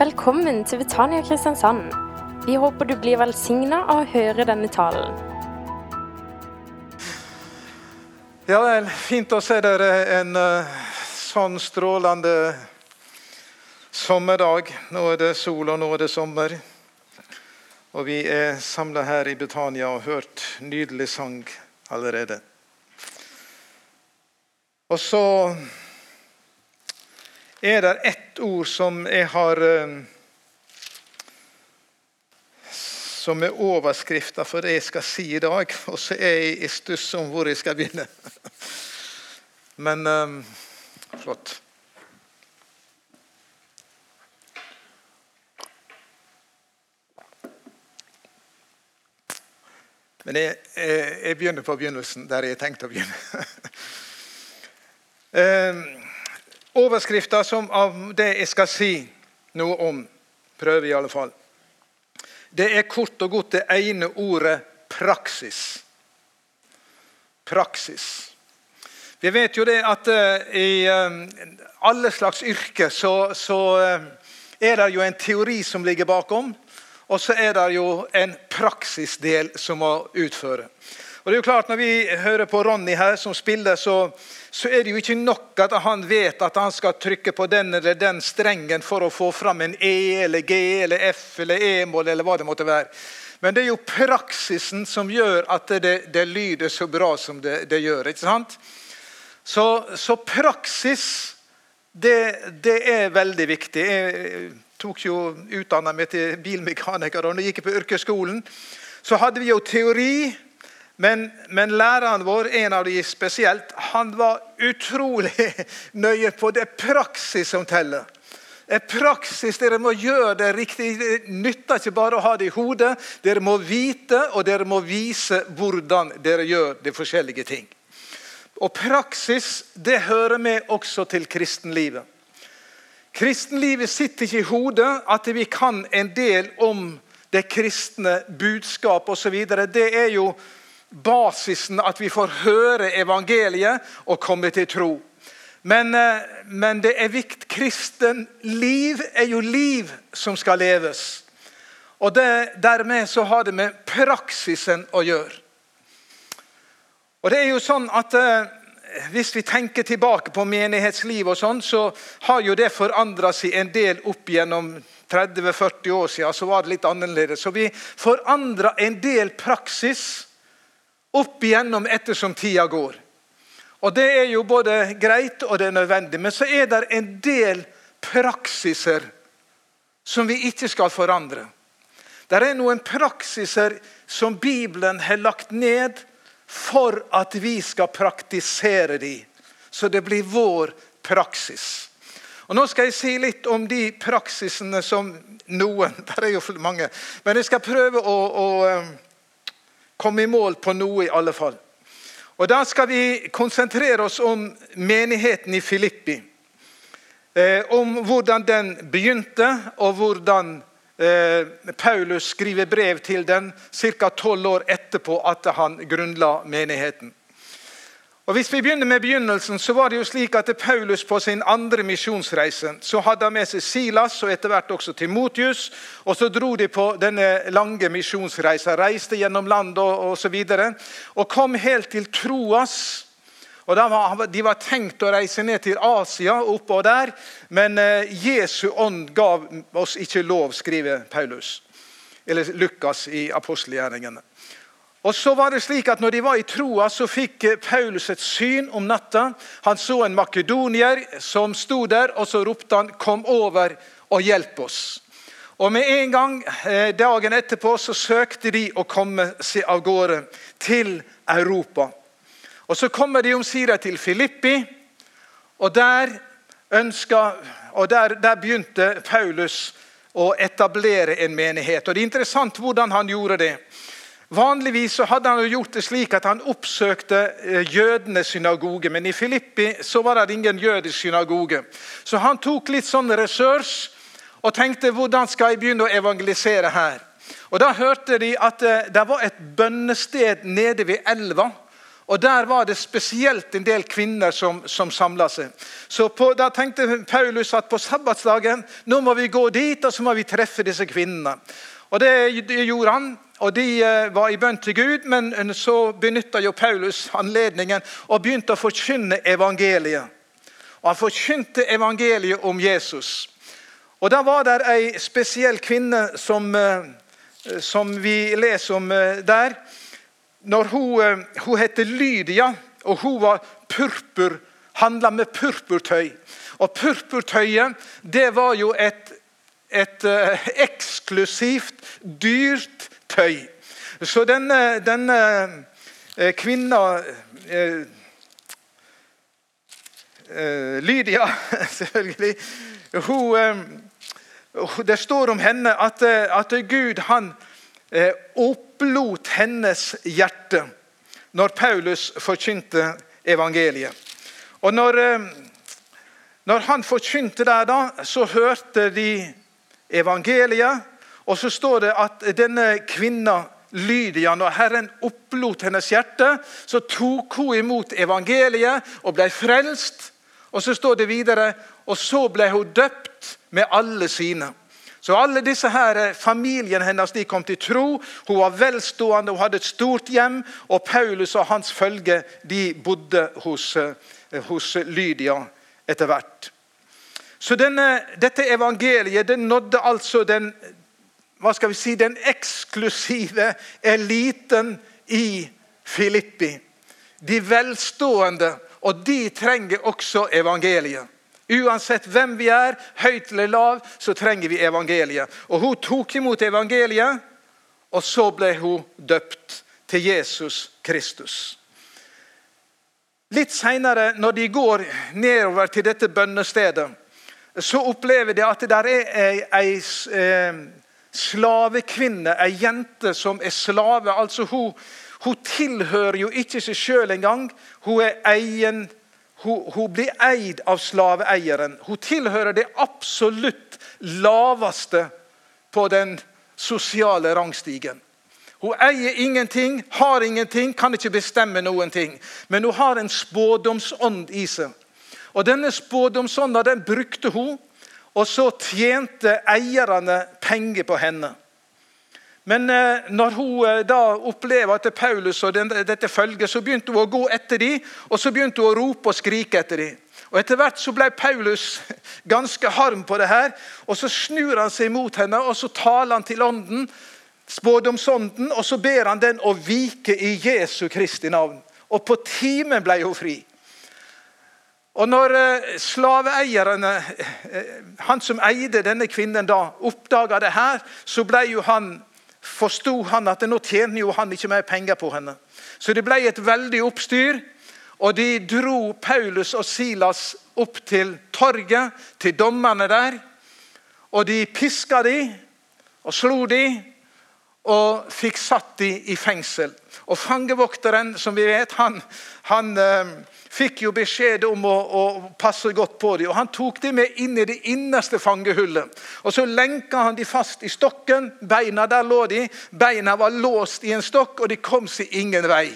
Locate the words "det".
8.64-8.70, 15.20-15.28, 16.06-16.08, 27.82-27.94, 34.64-34.78, 58.14-58.28, 62.50-62.68, 63.56-63.64, 69.66-69.80, 74.76-74.88, 77.58-77.74, 81.32-81.36, 84.82-84.90, 92.40-92.48, 93.54-93.62, 95.78-95.94, 96.10-96.26, 97.38-97.60, 97.70-97.78, 101.92-102.18, 102.58-102.78, 116.52-116.66, 118.68-118.82, 120.42-120.50, 121.00-121.32, 122.36-122.50, 129.72-130.02, 137.32-137.48, 139.48-139.88, 146.80-146.94, 152.14-152.52, 153.44-153.54, 157.30-157.42, 162.58-162.72, 166.64-166.72, 173.94-174.08, 175.58-175.70, 176.66-176.82, 182.28-182.38, 189.88-190.02, 219.88-219.96, 245.50-245.62, 271.94-272.00, 273.36-273.56, 275.74-275.82, 280.20-280.34, 288.94-289.02, 292.64-292.76, 301.98-302.46, 314.44-314.60, 328.02-328.34, 344.86-344.98, 361.86-361.94, 370.98-371.06, 389.28-389.38, 418.62-418.70, 432.52-432.68, 463.18-463.28, 480.42-480.52, 485.96-486.04, 507.48-507.58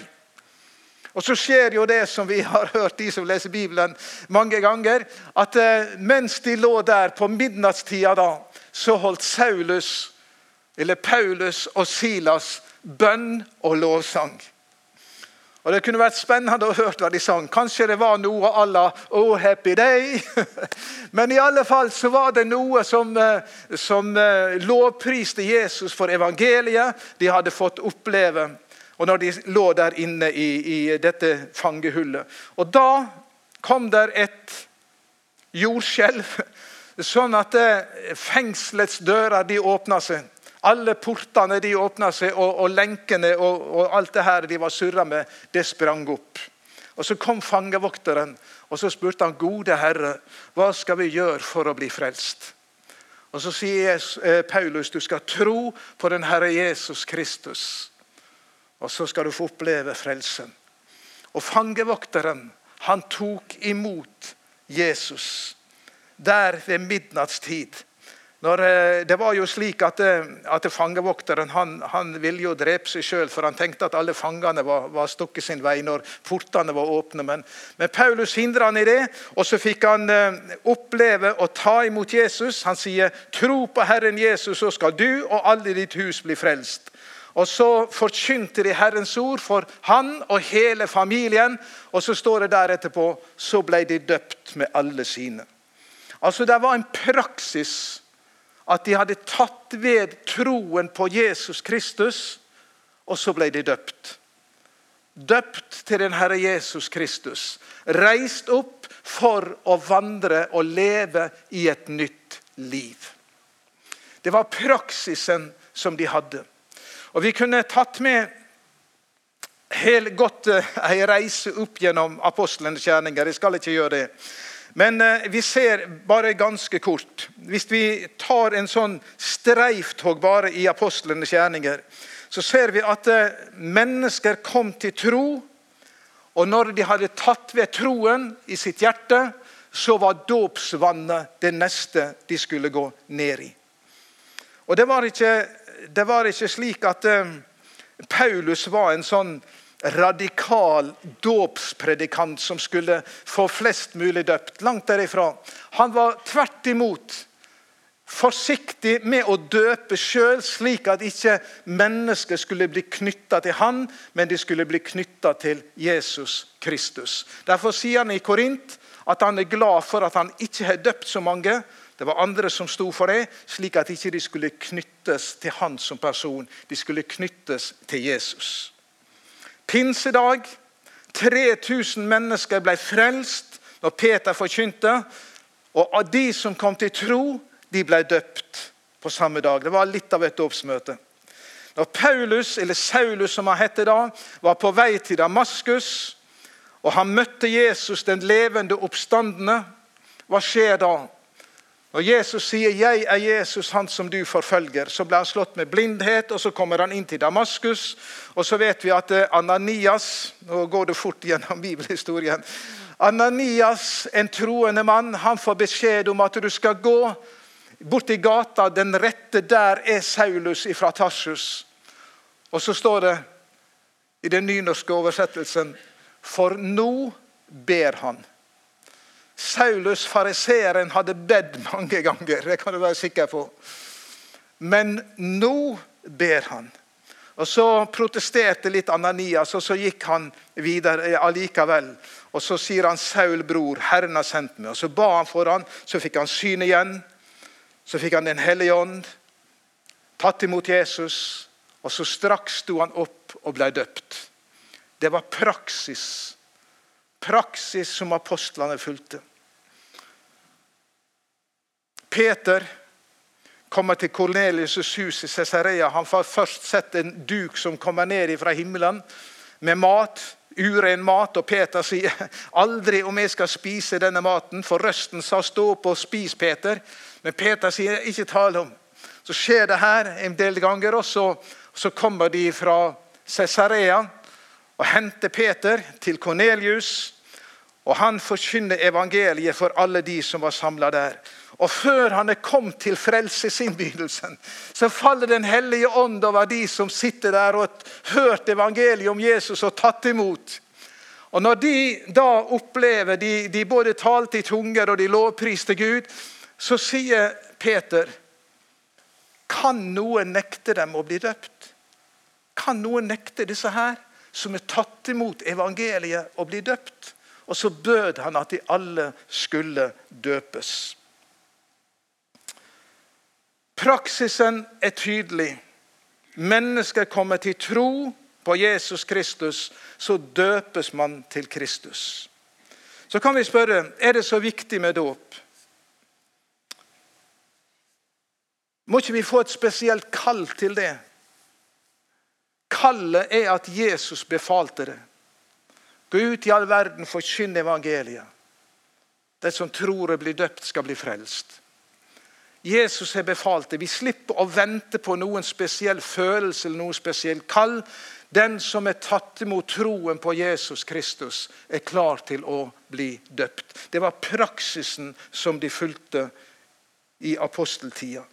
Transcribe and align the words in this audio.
Og 1.15 1.23
Så 1.23 1.35
skjer 1.39 1.77
jo 1.77 1.85
det 1.87 2.03
som 2.11 2.27
vi 2.27 2.41
har 2.43 2.71
hørt, 2.73 2.97
de 2.97 3.11
som 3.11 3.25
leser 3.27 3.49
Bibelen 3.49 3.95
mange 4.27 4.59
ganger, 4.59 5.05
at 5.35 5.55
eh, 5.55 5.95
mens 5.99 6.39
de 6.43 6.57
lå 6.59 6.81
der 6.81 7.15
på 7.15 7.27
midnattstida, 7.31 8.15
da, 8.15 8.29
så 8.71 8.97
holdt 8.99 9.23
Saulus, 9.23 10.11
eller 10.77 10.95
Paulus 10.95 11.67
og 11.75 11.87
Silas 11.87 12.61
bønn 12.85 13.43
og 13.61 13.77
lovsang. 13.77 14.35
Og 15.65 15.73
Det 15.73 15.81
kunne 15.81 15.97
vært 15.97 16.17
spennende 16.17 16.67
å 16.67 16.75
høre 16.77 16.93
hva 16.99 17.09
de 17.09 17.19
sang. 17.19 17.47
Kanskje 17.49 17.87
det 17.89 17.97
var 17.97 18.19
noe 18.21 18.51
à 18.53 18.65
la 18.69 18.83
Oh, 19.09 19.33
happy 19.33 19.73
day. 19.73 20.21
Men 21.17 21.31
i 21.31 21.39
alle 21.41 21.65
fall 21.65 21.89
så 21.91 22.11
var 22.13 22.31
det 22.31 22.45
noe 22.45 22.83
som, 22.85 23.17
eh, 23.17 23.41
som 23.73 24.11
eh, 24.17 24.61
lovpriste 24.61 25.41
Jesus 25.41 25.93
for 25.93 26.13
evangeliet. 26.13 26.93
De 27.17 27.31
hadde 27.33 27.51
fått 27.51 27.81
oppleve 27.81 28.51
og 28.97 29.07
når 29.07 29.17
de 29.17 29.31
lå 29.51 29.65
der 29.73 29.97
inne 29.99 30.29
i, 30.31 30.49
i 30.75 30.97
dette 30.97 31.49
fangehullet. 31.53 32.25
Og 32.55 32.71
Da 32.73 33.05
kom 33.61 33.89
der 33.91 34.13
et 34.15 34.53
jordskjelv, 35.55 36.37
sånn 37.13 37.35
at 37.35 37.55
eh, 37.59 38.13
fengselets 38.15 39.01
dører 39.03 39.43
de 39.43 39.59
åpna 39.59 39.99
seg. 39.99 40.23
Alle 40.65 40.95
portene 40.97 41.59
de 41.61 41.75
åpna 41.77 42.09
seg, 42.15 42.33
og, 42.33 42.59
og 42.63 42.73
lenkene 42.73 43.35
og, 43.37 43.61
og, 43.61 43.85
alt 43.93 44.13
det 44.15 44.25
her 44.25 44.47
de 44.49 44.59
var 44.61 44.73
surra 44.73 45.05
med, 45.05 45.29
det 45.53 45.65
sprang 45.65 46.07
opp. 46.09 46.41
Og 46.95 47.05
Så 47.05 47.17
kom 47.19 47.41
fangevokteren 47.43 48.37
og 48.69 48.79
så 48.79 48.89
spurte 48.89 49.25
han, 49.25 49.37
gode 49.37 49.75
herre, 49.77 50.15
hva 50.55 50.71
skal 50.73 50.97
vi 50.99 51.11
gjøre 51.13 51.43
for 51.43 51.69
å 51.69 51.75
bli 51.77 51.89
frelst? 51.91 52.53
Og 53.35 53.41
Så 53.43 53.51
sier 53.51 53.99
eh, 54.23 54.41
Paulus 54.47 54.89
du 54.93 55.01
skal 55.03 55.25
tro 55.27 55.73
på 55.99 56.09
den 56.09 56.23
Herre 56.23 56.53
Jesus 56.53 57.03
Kristus. 57.05 57.91
Og 58.79 58.91
så 58.91 59.07
skal 59.07 59.27
du 59.27 59.33
få 59.35 59.49
oppleve 59.49 59.95
frelsen. 59.95 60.47
Og 61.35 61.43
Fangevokteren 61.43 62.47
han 62.87 63.03
tok 63.11 63.57
imot 63.67 64.35
Jesus 64.71 65.55
der 66.15 66.55
ved 66.65 66.79
midnattstid 66.87 67.75
Når, 68.45 68.61
eh, 68.61 69.05
det 69.07 69.15
var 69.17 69.33
jo 69.33 69.45
slik 69.49 69.81
at, 69.81 69.99
eh, 69.99 70.25
at 70.53 70.65
Fangevokteren 70.69 71.49
han, 71.49 71.81
han, 71.81 72.11
ville 72.21 72.43
jo 72.43 72.51
drepe 72.53 72.91
seg 72.91 73.01
sjøl, 73.01 73.29
for 73.29 73.47
han 73.47 73.57
tenkte 73.57 73.87
at 73.87 73.95
alle 73.97 74.13
fangene 74.13 74.61
var, 74.65 74.85
var 74.93 75.09
stukket 75.09 75.43
sin 75.43 75.63
vei 75.65 75.79
når 75.81 76.03
portene 76.27 76.75
var 76.75 76.91
åpne. 76.93 77.25
Men, 77.25 77.45
men 77.79 77.89
Paulus 77.89 78.35
hindra 78.37 78.69
han 78.69 78.77
i 78.77 78.85
det, 78.85 79.07
og 79.33 79.49
så 79.49 79.57
fikk 79.57 79.87
han 79.89 80.05
eh, 80.13 80.37
oppleve 80.69 81.33
å 81.41 81.49
ta 81.49 81.79
imot 81.89 82.13
Jesus. 82.13 82.61
Han 82.69 82.77
sier, 82.77 83.09
'Tro 83.31 83.65
på 83.65 83.81
Herren 83.81 84.21
Jesus, 84.21 84.59
så 84.61 84.69
skal 84.69 84.93
du 84.93 85.25
og 85.25 85.41
alle 85.41 85.73
ditt 85.73 85.97
hus 85.97 86.21
bli 86.21 86.37
frelst'. 86.37 86.93
Og 87.35 87.47
Så 87.47 87.87
forkynte 87.91 88.63
de 88.63 88.73
Herrens 88.73 89.17
ord 89.17 89.41
for 89.43 89.65
han 89.89 90.21
og 90.29 90.39
hele 90.39 90.87
familien. 90.87 91.57
Og 91.91 92.03
så 92.03 92.13
står 92.13 92.45
det 92.45 92.51
der 92.51 92.77
etterpå 92.77 93.09
så 93.35 93.61
ble 93.61 93.83
de 93.83 93.99
døpt 93.99 94.55
med 94.55 94.67
alle 94.73 95.03
sine. 95.03 95.43
Altså 96.21 96.45
Det 96.45 96.61
var 96.61 96.75
en 96.75 96.85
praksis 96.93 98.04
at 98.65 98.85
de 98.85 98.95
hadde 98.97 99.17
tatt 99.29 99.75
ved 99.77 100.15
troen 100.25 100.89
på 100.89 101.07
Jesus 101.11 101.61
Kristus, 101.61 102.39
og 103.05 103.19
så 103.21 103.33
ble 103.37 103.51
de 103.53 103.61
døpt. 103.65 104.15
Døpt 105.15 105.83
til 105.85 106.01
den 106.01 106.15
Herre 106.17 106.37
Jesus 106.41 106.89
Kristus. 106.89 107.59
Reist 107.85 108.49
opp 108.49 108.89
for 108.89 109.45
å 109.69 109.77
vandre 109.79 110.47
og 110.57 110.65
leve 110.65 111.29
i 111.55 111.67
et 111.71 111.87
nytt 111.87 112.41
liv. 112.57 112.97
Det 114.21 114.33
var 114.33 114.49
praksisen 114.49 115.51
som 115.73 115.95
de 115.97 116.09
hadde. 116.09 116.41
Og 117.13 117.23
Vi 117.23 117.31
kunne 117.31 117.61
tatt 117.63 118.01
med 118.03 118.27
helt 119.69 120.15
godt 120.17 120.49
eh, 120.51 120.67
ei 120.89 121.05
reise 121.07 121.53
opp 121.61 121.79
gjennom 121.81 122.17
apostlenes 122.25 122.85
gjerninger. 122.87 123.29
Jeg 123.29 123.37
skal 123.37 123.57
ikke 123.59 123.75
gjøre 123.75 123.93
det. 123.95 124.05
Men 124.77 125.01
eh, 125.01 125.27
vi 125.29 125.41
ser 125.41 125.87
bare 126.07 126.33
ganske 126.33 126.79
kort 126.79 127.29
Hvis 127.35 127.67
vi 127.71 128.07
tar 128.19 128.51
en 128.51 128.67
sånn 128.67 128.97
streiftog 129.17 130.19
bare 130.19 130.51
i 130.51 130.65
apostlenes 130.67 131.31
gjerninger, 131.31 131.79
så 132.29 132.43
ser 132.43 132.73
vi 132.75 132.83
at 132.83 133.07
eh, 133.07 133.37
mennesker 133.55 134.41
kom 134.43 134.73
til 134.75 134.91
tro. 134.91 135.25
Og 136.35 136.47
når 136.51 136.73
de 136.75 136.83
hadde 136.83 137.13
tatt 137.15 137.53
ved 137.55 137.71
troen 137.71 138.27
i 138.51 138.57
sitt 138.59 138.83
hjerte, 138.83 139.29
så 139.71 139.95
var 140.01 140.25
dåpsvannet 140.27 141.37
det 141.39 141.53
neste 141.55 142.09
de 142.27 142.39
skulle 142.39 142.71
gå 142.73 142.89
ned 143.15 143.45
i. 143.47 143.51
Og 144.67 144.75
Det 144.75 144.87
var 144.87 145.07
ikke, 145.07 145.33
det 145.87 146.07
var 146.07 146.27
ikke 146.27 146.51
slik 146.51 146.83
at 146.83 147.07
eh, 147.07 147.37
Paulus 148.09 148.67
var 148.67 148.91
en 148.91 149.07
sånn 149.07 149.37
radikal 149.93 150.91
dåpspredikant 151.21 152.39
som 152.41 152.59
skulle 152.59 153.01
få 153.05 153.47
flest 153.47 153.93
mulig 153.95 154.25
døpt. 154.25 154.61
Langt 154.61 154.87
derifra. 154.87 155.33
Han 155.79 155.93
var 155.93 156.19
tvert 156.25 156.67
imot 156.67 157.25
forsiktig 158.05 158.99
med 159.05 159.25
å 159.25 159.35
døpe 159.37 159.97
sjøl, 159.97 160.41
slik 160.45 160.87
at 160.91 161.03
ikke 161.05 161.39
mennesker 161.65 162.37
skulle 162.39 162.67
bli 162.69 162.85
knytta 162.85 163.41
til 163.41 163.57
han, 163.57 163.85
men 164.13 164.29
de 164.29 164.37
skulle 164.37 164.67
bli 164.69 164.79
knytta 164.83 165.33
til 165.41 165.63
Jesus 165.75 166.45
Kristus. 166.61 167.23
Derfor 167.47 167.73
sier 167.75 168.03
han 168.03 168.13
i 168.13 168.21
Korint 168.21 168.77
at 169.09 169.25
han 169.25 169.41
er 169.41 169.49
glad 169.49 169.83
for 169.85 170.05
at 170.05 170.15
han 170.17 170.31
ikke 170.41 170.69
har 170.69 170.81
døpt 170.85 171.09
så 171.09 171.21
mange. 171.21 171.59
Det 171.97 172.05
var 172.05 172.21
andre 172.21 172.49
som 172.49 172.69
sto 172.69 172.91
for 172.93 173.09
det, 173.09 173.25
slik 173.49 173.77
at 173.79 173.89
ikke 173.89 174.13
de 174.13 174.21
skulle 174.21 174.53
knyttes 174.53 175.35
til 175.41 175.53
han 175.59 175.77
som 175.81 175.97
person. 176.01 176.47
De 176.69 176.77
skulle 176.77 177.05
knyttes 177.07 177.73
til 177.87 178.09
Jesus. 178.09 178.74
Pinsedag. 179.75 180.45
3000 181.13 182.07
mennesker 182.07 182.61
ble 182.63 182.77
frelst 182.79 183.57
når 183.83 183.91
Peter 183.99 184.35
forkynte. 184.35 184.93
Og 185.75 185.97
av 185.99 186.07
de 186.11 186.29
som 186.33 186.55
kom 186.55 186.77
til 186.79 186.93
tro, 186.95 187.23
de 187.73 187.81
ble 187.83 187.99
døpt 188.07 188.61
på 189.03 189.11
samme 189.11 189.43
dag. 189.43 189.59
Det 189.63 189.73
var 189.75 189.89
litt 189.91 190.15
av 190.15 190.23
et 190.23 190.37
dåpsmøte. 190.37 190.95
Når 191.75 191.89
Paulus, 191.91 192.53
eller 192.57 192.73
Saulus 192.73 193.35
som 193.35 193.51
han 193.51 193.59
het 193.59 193.83
da, 193.83 193.97
var 194.41 194.55
på 194.55 194.71
vei 194.71 194.95
til 195.03 195.19
Damaskus, 195.19 195.89
og 196.79 196.95
han 196.95 197.11
møtte 197.11 197.51
Jesus, 197.51 198.05
den 198.07 198.23
levende 198.23 198.79
oppstandende, 198.79 199.57
hva 200.31 200.39
skjer 200.39 200.79
da? 200.79 200.93
Når 201.95 202.01
Jesus 202.01 202.43
sier 202.43 202.69
'Jeg 202.69 203.05
er 203.07 203.15
Jesus, 203.15 203.69
han 203.69 203.87
som 203.87 204.09
du 204.09 204.25
forfølger', 204.25 204.89
så 204.89 205.05
ble 205.05 205.15
han 205.15 205.25
slått 205.25 205.55
med 205.55 205.65
blindhet, 205.65 206.31
og 206.31 206.39
så 206.39 206.51
kommer 206.51 206.77
han 206.77 206.91
inn 206.91 207.05
til 207.05 207.21
Damaskus. 207.21 207.97
Og 208.35 208.45
så 208.45 208.57
vet 208.57 208.83
vi 208.83 208.89
at 208.89 209.11
eh, 209.11 209.27
Ananias 209.31 210.33
Nå 210.41 210.65
går 210.65 210.85
det 210.85 210.95
fort 210.95 211.23
gjennom 211.23 211.61
bibelhistorien. 211.67 212.43
Ananias, 212.99 214.07
en 214.13 214.27
troende 214.27 214.83
mann, 214.83 215.13
han 215.13 215.37
får 215.37 215.55
beskjed 215.55 216.07
om 216.07 216.21
at 216.21 216.33
du 216.33 216.49
skal 216.49 216.75
gå 216.75 217.13
bort 217.79 218.09
i 218.09 218.17
gata. 218.17 218.69
Den 218.69 218.99
rette 218.99 219.41
der 219.41 219.79
er 219.85 220.01
Saulus 220.01 220.65
ifra 220.65 220.91
Tarsus. 220.91 221.65
Og 222.51 222.61
så 222.61 222.73
står 222.73 222.99
det 222.99 223.17
i 224.23 224.29
den 224.29 224.45
nynorske 224.45 224.93
oversettelsen 224.93 225.77
For 226.21 226.49
nå 226.49 227.13
ber 227.47 227.95
han. 227.95 228.25
Saulus, 229.35 230.05
fariseeren, 230.07 230.91
hadde 230.91 231.13
bedt 231.13 231.57
mange 231.73 232.01
ganger. 232.01 232.41
Det 232.41 232.57
kan 232.61 232.73
du 232.73 232.79
være 232.79 232.95
sikker 232.95 233.27
på. 233.27 233.49
Men 234.59 234.99
nå 235.17 235.77
ber 236.03 236.41
han. 236.49 236.71
Og 237.35 237.47
Så 237.47 237.85
protesterte 237.91 238.71
litt 238.71 238.89
Ananias, 238.89 239.51
og 239.55 239.63
så 239.63 239.75
gikk 239.75 240.03
han 240.07 240.29
videre 240.55 241.17
allikevel. 241.19 241.91
Og 242.31 242.41
Så 242.41 242.57
sier 242.57 242.87
han, 242.87 242.97
'Saul, 242.97 243.43
bror, 243.43 243.79
Herren 243.79 244.15
har 244.15 244.23
sendt 244.23 244.59
meg.' 244.59 244.69
Og 244.69 244.77
Så 244.77 244.87
ba 244.87 245.17
han 245.17 245.25
for 245.25 245.45
han, 245.45 245.65
så 245.85 245.99
fikk 245.99 246.15
han 246.15 246.27
syn 246.27 246.61
igjen. 246.61 247.03
Så 247.85 247.99
fikk 247.99 248.13
han 248.13 248.25
Den 248.25 248.39
hellige 248.39 248.73
ånd, 248.73 249.05
tatt 250.17 250.43
imot 250.43 250.67
Jesus, 250.67 251.49
og 251.83 251.91
så 251.91 252.05
straks 252.05 252.63
sto 252.63 252.79
han 252.79 252.91
opp 252.95 253.35
og 253.43 253.53
ble 253.53 253.69
døpt. 253.71 254.29
Det 255.01 255.11
var 255.11 255.21
praksis 255.21 256.34
praksis 257.25 257.89
som 257.89 258.13
apostlene 258.13 258.77
fulgte. 258.77 259.19
Peter 262.09 262.63
kommer 263.69 263.97
til 263.99 264.09
Kornelius' 264.13 264.95
hus 265.01 265.23
i 265.23 265.27
Cesarea. 265.27 265.89
Han 265.89 266.05
får 266.05 266.23
først 266.23 266.67
sett 266.69 266.95
en 266.95 267.11
duk 267.27 267.57
som 267.57 267.77
kommer 267.77 268.05
ned 268.05 268.37
fra 268.39 268.53
himmelen 268.55 269.01
med 269.59 269.75
mat, 269.75 270.21
uren 270.57 271.03
mat. 271.03 271.37
Og 271.37 271.45
Peter 271.45 271.83
sier 271.83 272.13
aldri 272.63 273.01
om 273.03 273.17
jeg 273.19 273.33
skal 273.33 273.51
spise 273.51 273.99
denne 273.99 274.21
maten, 274.23 274.63
for 274.63 274.79
røsten 274.79 275.25
sa 275.25 275.41
stå 275.43 275.71
opp 275.73 275.89
og 275.91 275.97
spis, 275.99 276.37
Peter. 276.39 276.79
Men 277.23 277.33
Peter 277.33 277.73
sier 277.73 278.05
ikke 278.05 278.29
tale 278.29 278.63
om. 278.63 278.71
Så 279.25 279.33
skjer 279.33 279.67
det 279.67 279.81
her 279.81 280.13
en 280.23 280.37
del 280.37 280.61
ganger, 280.61 280.95
og 281.01 281.05
så, 281.05 281.33
så 281.73 281.89
kommer 281.89 282.29
de 282.29 282.47
fra 282.53 282.93
Cesarea 283.25 284.05
og 284.77 284.85
henter 284.85 285.33
Peter 285.33 285.81
til 285.99 286.17
Kornelius. 286.21 287.14
Og 287.85 287.95
Han 287.95 288.19
forkynner 288.19 288.81
evangeliet 288.81 289.55
for 289.55 289.73
alle 289.77 290.01
de 290.01 290.21
som 290.23 290.41
var 290.41 290.51
samla 290.51 290.89
der. 290.91 291.17
Og 291.57 291.69
Før 291.71 292.09
han 292.09 292.29
er 292.29 292.41
kommet 292.41 292.79
til 292.81 292.95
frelsesinnbydelsen, 292.95 294.37
så 294.73 294.89
faller 294.89 295.27
Den 295.27 295.43
hellige 295.43 295.89
ånd 295.89 296.23
over 296.23 296.45
de 296.45 296.67
som 296.67 296.89
sitter 296.89 297.31
der 297.31 297.53
og 297.53 297.69
har 297.69 298.19
hørt 298.19 298.49
evangeliet 298.49 299.09
om 299.09 299.19
Jesus 299.19 299.63
og 299.63 299.75
tatt 299.75 300.05
imot. 300.05 300.59
Og 301.31 301.41
Når 301.41 301.55
de 301.55 301.99
da 302.15 302.27
opplever 302.55 303.15
de, 303.15 303.47
de 303.47 303.65
både 303.65 303.93
talte 303.93 304.39
i 304.39 304.41
tunger 304.41 304.89
og 304.89 304.97
de 304.97 305.07
lovpriste 305.07 305.75
Gud, 305.75 306.07
så 306.57 306.77
sier 306.77 307.33
Peter 307.59 308.09
Kan 309.49 309.93
noen 309.93 310.31
nekte 310.33 310.73
dem 310.73 310.95
å 310.95 311.03
bli 311.03 311.19
døpt? 311.21 311.73
Kan 312.55 312.81
noen 312.81 313.07
nekte 313.07 313.45
disse 313.45 313.69
her, 313.69 313.95
som 314.31 314.55
er 314.55 314.63
tatt 314.67 315.11
imot 315.11 315.43
evangeliet, 315.45 316.31
å 316.35 316.45
bli 316.47 316.61
døpt? 316.65 317.14
Og 317.47 317.55
så 317.55 317.69
bød 317.69 318.17
han 318.19 318.35
at 318.35 318.51
de 318.51 318.59
alle 318.69 319.13
skulle 319.27 319.91
døpes. 320.23 320.97
Praksisen 323.75 324.65
er 324.81 324.89
tydelig. 324.89 325.63
Mennesker 326.35 327.03
kommer 327.03 327.37
til 327.37 327.55
tro 327.55 328.15
på 328.43 328.55
Jesus 328.55 329.03
Kristus, 329.03 329.73
så 329.97 330.17
døpes 330.17 330.93
man 330.93 331.25
til 331.29 331.49
Kristus. 331.49 332.29
Så 333.07 333.19
kan 333.19 333.35
vi 333.35 333.43
spørre 333.43 333.91
er 333.99 334.11
det 334.11 334.25
så 334.25 334.39
viktig 334.39 334.81
med 334.81 334.93
dåp. 334.93 335.35
Må 338.85 338.97
ikke 338.97 339.13
vi 339.13 339.23
få 339.25 339.39
et 339.41 339.49
spesielt 339.49 340.11
kall 340.13 340.45
til 340.47 340.75
det? 340.77 340.91
Kallet 342.69 343.27
er 343.31 343.51
at 343.53 343.69
Jesus 343.69 344.25
befalte 344.25 344.85
det. 344.85 344.99
Gå 346.15 346.21
ut 346.21 346.47
i 346.47 346.51
all 346.51 346.63
verden, 346.65 347.05
forkynn 347.05 347.57
evangeliet. 347.59 348.23
De 349.43 349.49
som 349.51 349.67
tror 349.67 350.13
og 350.13 350.21
blir 350.21 350.35
døpt, 350.37 350.63
skal 350.63 350.85
bli 350.87 350.95
frelst. 350.95 351.57
Jesus 352.63 353.11
har 353.17 353.25
befalt 353.27 353.73
det. 353.73 353.81
Vi 353.81 353.89
slipper 353.91 354.39
å 354.39 354.45
vente 354.47 355.01
på 355.03 355.17
noen 355.19 355.43
spesiell 355.43 355.99
følelse 355.99 356.69
eller 356.69 356.79
noen 356.85 356.95
spesiell 356.95 357.41
kall. 357.51 357.81
Den 358.31 358.55
som 358.63 358.87
er 358.87 358.95
tatt 359.03 359.43
imot 359.43 359.67
troen 359.75 360.21
på 360.23 360.37
Jesus 360.39 360.85
Kristus, 360.87 361.49
er 361.67 361.83
klar 361.83 362.23
til 362.23 362.47
å 362.47 362.61
bli 362.87 363.09
døpt. 363.27 363.75
Det 363.91 363.99
var 363.99 364.15
praksisen 364.23 365.11
som 365.35 365.59
de 365.59 365.67
fulgte 365.67 366.29
i 367.27 367.35
aposteltida. 367.35 368.23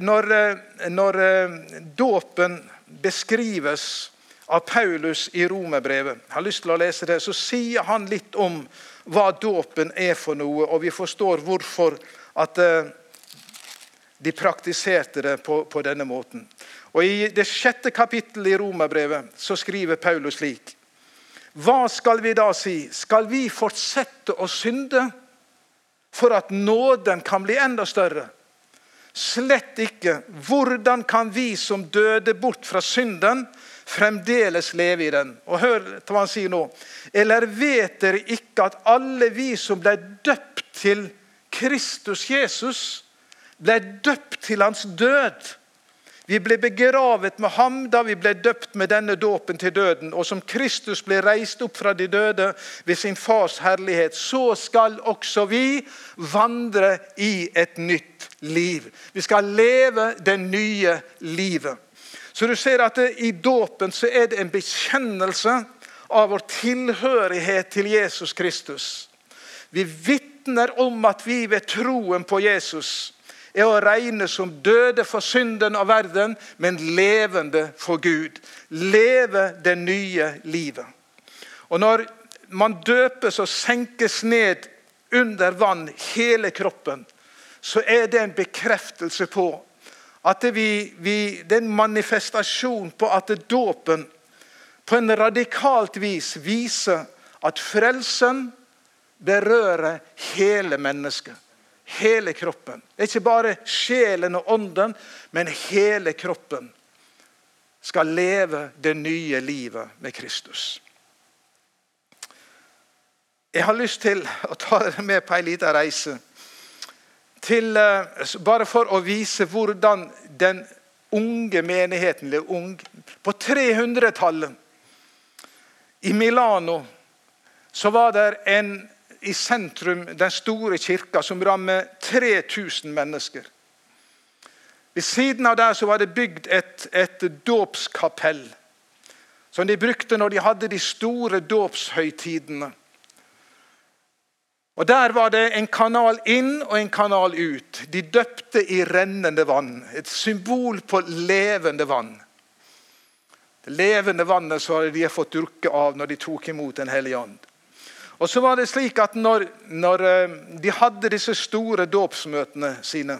Når, 0.00 0.32
eh, 0.32 0.88
når 0.88 1.20
eh, 1.20 1.60
dåpen 2.00 2.56
beskrives 3.04 4.11
av 4.46 4.64
Paulus 4.66 5.28
i 5.32 5.46
romerbrevet, 5.48 6.24
jeg 6.26 6.34
har 6.34 6.44
lyst 6.44 6.64
til 6.64 6.74
å 6.74 6.80
lese 6.80 7.06
det, 7.06 7.20
så 7.22 7.34
sier 7.36 7.86
han 7.86 8.08
litt 8.10 8.34
om 8.34 8.62
hva 9.04 9.30
dåpen 9.32 9.92
er 9.98 10.14
for 10.18 10.38
noe, 10.38 10.66
og 10.66 10.82
vi 10.82 10.90
forstår 10.94 11.42
hvorfor 11.46 11.96
at 12.42 12.58
eh, 12.62 12.90
de 14.22 14.32
praktiserte 14.32 15.22
det 15.22 15.36
på, 15.42 15.64
på 15.64 15.82
denne 15.82 16.06
måten. 16.06 16.44
Og 16.92 17.04
I 17.04 17.30
det 17.34 17.46
sjette 17.48 17.90
kapittelet 17.94 18.52
i 18.52 18.60
romerbrevet 18.60 19.32
så 19.38 19.56
skriver 19.58 19.98
Paulus 19.98 20.38
slik. 20.38 20.76
Hva 21.52 21.88
skal 21.90 22.22
vi 22.24 22.32
da 22.36 22.48
si? 22.56 22.86
Skal 22.92 23.26
vi 23.28 23.48
fortsette 23.52 24.36
å 24.38 24.48
synde 24.48 25.08
for 26.12 26.32
at 26.36 26.52
nåden 26.52 27.20
kan 27.24 27.44
bli 27.44 27.58
enda 27.60 27.84
større? 27.88 28.28
Slett 29.12 29.80
ikke. 29.82 30.22
Hvordan 30.46 31.04
kan 31.04 31.32
vi 31.32 31.52
som 31.60 31.84
døde 31.92 32.32
bort 32.40 32.64
fra 32.64 32.80
synden, 32.80 33.44
fremdeles 33.86 34.72
leve 34.74 35.06
i 35.06 35.10
den? 35.14 35.34
Og 35.46 35.60
Hør 35.62 35.88
hva 36.06 36.22
han 36.22 36.30
sier 36.30 36.52
nå. 36.52 36.64
Eller 37.12 37.46
vet 37.46 38.00
dere 38.02 38.22
ikke 38.22 38.68
at 38.68 38.78
alle 38.88 39.30
vi 39.34 39.52
som 39.60 39.80
ble 39.82 39.96
døpt 40.24 40.64
til 40.82 41.08
Kristus 41.52 42.24
Jesus, 42.30 42.80
ble 43.62 43.78
døpt 44.04 44.40
til 44.48 44.64
hans 44.64 44.86
død? 44.98 45.56
Vi 46.26 46.38
ble 46.40 46.56
begravet 46.56 47.38
med 47.42 47.50
ham 47.58 47.78
da 47.90 48.00
vi 48.06 48.14
ble 48.16 48.32
døpt 48.38 48.76
med 48.78 48.92
denne 48.92 49.16
dåpen 49.18 49.58
til 49.58 49.74
døden. 49.74 50.12
Og 50.14 50.24
som 50.26 50.40
Kristus 50.40 51.02
ble 51.02 51.18
reist 51.24 51.62
opp 51.66 51.76
fra 51.76 51.92
de 51.98 52.06
døde 52.08 52.52
ved 52.86 52.98
sin 52.98 53.18
fars 53.18 53.58
herlighet, 53.60 54.14
så 54.16 54.54
skal 54.56 55.00
også 55.02 55.44
vi 55.50 55.82
vandre 56.32 56.94
i 57.18 57.50
et 57.54 57.76
nytt 57.76 58.28
liv. 58.46 58.86
Vi 59.12 59.20
skal 59.20 59.50
leve 59.58 60.12
det 60.24 60.38
nye 60.40 61.00
livet. 61.26 61.76
Så 62.32 62.46
du 62.46 62.56
ser 62.56 62.80
at 62.80 62.96
det, 62.96 63.14
I 63.20 63.32
dåpen 63.32 63.92
så 63.92 64.08
er 64.08 64.26
det 64.30 64.40
en 64.40 64.52
bekjennelse 64.52 65.56
av 66.12 66.30
vår 66.32 66.44
tilhørighet 66.48 67.70
til 67.72 67.88
Jesus 67.92 68.32
Kristus. 68.32 68.86
Vi 69.70 69.84
vitner 69.84 70.72
om 70.80 71.04
at 71.08 71.26
vi 71.26 71.46
ved 71.46 71.66
troen 71.68 72.24
på 72.28 72.40
Jesus 72.44 73.12
er 73.52 73.68
å 73.68 73.80
regne 73.84 74.28
som 74.28 74.50
døde 74.64 75.04
for 75.04 75.24
synden 75.24 75.76
av 75.76 75.88
verden, 75.90 76.36
men 76.56 76.80
levende 76.96 77.68
for 77.76 78.00
Gud. 78.00 78.40
Leve 78.68 79.50
det 79.64 79.76
nye 79.80 80.32
livet. 80.44 80.86
Og 81.68 81.80
Når 81.80 82.06
man 82.48 82.76
døpes 82.84 83.38
og 83.40 83.48
senkes 83.48 84.22
ned 84.24 84.68
under 85.12 85.52
vann, 85.56 85.88
hele 86.14 86.50
kroppen, 86.50 87.06
så 87.60 87.80
er 87.86 88.06
det 88.06 88.20
en 88.20 88.34
bekreftelse 88.36 89.26
på 89.26 89.46
at 90.22 90.44
vi, 90.54 90.94
vi, 90.98 91.42
det 91.42 91.56
er 91.58 91.64
en 91.64 91.76
manifestasjon 91.76 92.92
på 92.98 93.08
at 93.10 93.32
dåpen 93.50 94.04
på 94.86 94.96
en 94.98 95.16
radikalt 95.16 95.96
vis 96.02 96.36
viser 96.42 97.04
at 97.42 97.58
frelsen 97.58 98.46
berører 99.22 99.98
hele 100.34 100.78
mennesket 100.78 101.38
hele 101.84 102.32
kroppen. 102.32 102.82
Det 102.96 103.02
er 103.02 103.10
ikke 103.10 103.24
bare 103.24 103.56
sjelen 103.68 104.38
og 104.38 104.48
ånden, 104.54 104.94
men 105.30 105.50
hele 105.68 106.12
kroppen 106.12 106.70
skal 107.82 108.14
leve 108.14 108.68
det 108.80 108.94
nye 108.96 109.40
livet 109.40 109.98
med 109.98 110.14
Kristus. 110.14 110.82
Jeg 113.52 113.64
har 113.64 113.76
lyst 113.76 114.00
til 114.00 114.22
å 114.48 114.56
ta 114.56 114.78
dere 114.80 115.04
med 115.04 115.26
på 115.26 115.36
ei 115.36 115.44
lita 115.44 115.72
reise. 115.76 116.16
Til, 117.42 117.76
eh, 117.76 118.06
bare 118.44 118.66
for 118.66 118.90
å 118.92 119.00
vise 119.02 119.44
hvordan 119.50 120.06
den 120.38 120.62
unge 121.12 121.62
menigheten 121.62 122.30
ble 122.30 122.40
ung, 122.48 122.80
På 123.22 123.32
300-tallet 123.32 124.50
i 126.00 126.12
Milano 126.12 126.86
så 127.72 127.90
var 127.90 128.12
det 128.12 128.36
en 128.46 128.88
i 129.22 129.34
sentrum 129.34 130.04
den 130.18 130.30
store 130.30 130.78
kirka, 130.78 131.22
som 131.22 131.44
rammer 131.44 131.84
3000 132.02 132.94
mennesker. 132.94 133.46
Ved 134.94 135.02
siden 135.02 135.46
av 135.46 135.56
der 135.56 135.72
så 135.74 135.86
var 135.86 135.98
det 135.98 136.14
bygd 136.14 136.46
et, 136.50 136.86
et 136.92 137.46
dåpskapell 137.46 138.42
som 139.52 139.66
de 139.66 139.76
brukte 139.76 140.16
når 140.16 140.28
de 140.32 140.40
hadde 140.40 140.68
de 140.72 140.78
store 140.80 141.40
dåpshøytidene. 141.40 142.72
Og 144.74 144.86
Der 144.86 145.12
var 145.12 145.30
det 145.30 145.52
en 145.52 145.66
kanal 145.66 146.18
inn 146.24 146.62
og 146.62 146.78
en 146.78 146.88
kanal 146.88 147.34
ut. 147.34 147.82
De 147.92 148.02
døpte 148.02 148.62
i 148.72 148.84
rennende 148.84 149.44
vann. 149.44 149.84
Et 149.94 150.08
symbol 150.08 150.80
på 150.80 151.02
levende 151.06 151.84
vann. 151.84 152.14
Det 153.64 153.70
levende 153.70 154.24
vannet 154.24 154.62
som 154.62 154.88
de 154.92 155.02
har 155.02 155.12
fått 155.12 155.36
drukke 155.36 155.70
av 155.70 155.96
når 155.96 156.06
de 156.06 156.16
tok 156.16 156.48
imot 156.48 156.76
Den 156.76 156.88
hellige 156.88 157.18
ånd. 157.18 157.38
Og 158.18 158.30
så 158.30 158.40
var 158.40 158.56
det 158.56 158.68
slik 158.70 158.98
at 158.98 159.14
når, 159.14 159.44
når 159.68 160.04
eh, 160.06 160.34
de 160.62 160.70
hadde 160.70 161.10
disse 161.10 161.34
store 161.34 161.86
dåpsmøtene 161.86 162.76
sine 162.82 163.18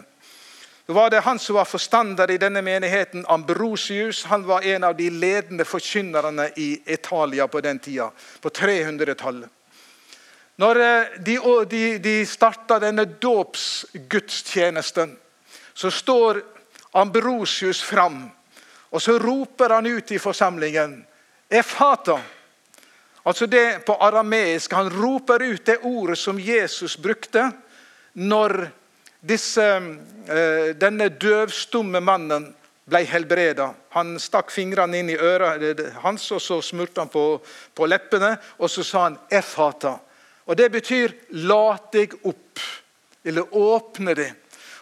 så 0.85 0.93
var 0.93 1.09
det 1.09 1.19
Han 1.19 1.39
som 1.39 1.55
var 1.55 1.65
forstander 1.65 2.31
i 2.31 2.37
denne 2.37 2.61
menigheten, 2.61 3.25
Ambrosius, 3.27 4.25
han 4.25 4.43
var 4.43 4.61
en 4.61 4.83
av 4.83 4.97
de 4.97 5.09
ledende 5.09 5.65
forkynnerne 5.65 6.49
i 6.55 6.81
Italia 6.85 7.47
på 7.47 7.61
den 7.61 7.79
tida, 7.79 8.09
på 8.41 8.49
300-tallet. 8.49 9.49
Når 10.61 10.81
eh, 10.81 11.05
de, 11.19 11.39
de, 11.69 11.99
de 11.99 12.25
starta 12.29 12.79
denne 12.79 13.05
dåpsgudstjenesten, 13.05 15.17
så 15.73 15.91
står 15.91 16.41
Ambrosius 16.93 17.81
fram, 17.81 18.31
og 18.93 19.01
så 19.01 19.17
roper 19.19 19.69
han 19.73 19.85
ut 19.89 20.11
i 20.13 20.19
forsamlingen 20.21 21.05
Efata. 21.49 22.19
Altså 23.23 23.45
det 23.45 23.85
på 23.85 23.95
arameisk. 24.01 24.73
Han 24.73 24.89
roper 24.89 25.41
ut 25.41 25.65
det 25.65 25.77
ordet 25.81 26.19
som 26.19 26.39
Jesus 26.39 26.97
brukte 26.97 27.51
når 28.13 28.67
disse, 29.21 29.63
eh, 29.63 30.75
denne 30.75 31.09
døvstumme 31.09 32.01
mannen 32.03 32.49
ble 32.85 33.05
helbreda. 33.07 33.69
Han 33.95 34.17
stakk 34.19 34.51
fingrene 34.51 34.99
inn 34.99 35.13
i 35.13 35.17
øret 35.17 35.79
hans, 36.03 36.31
og 36.35 36.41
så 36.41 36.59
smurte 36.61 37.01
han 37.01 37.09
på, 37.09 37.39
på 37.73 37.87
leppene. 37.87 38.35
Og 38.59 38.69
så 38.69 38.83
sa 38.83 39.03
han 39.03 39.17
'Efata'. 39.31 39.99
Og 40.45 40.57
Det 40.57 40.71
betyr 40.71 41.11
'lat 41.29 41.93
deg 41.93 42.13
opp', 42.25 42.59
eller 43.25 43.41
'åpne 43.41 44.13
deg'. 44.15 44.33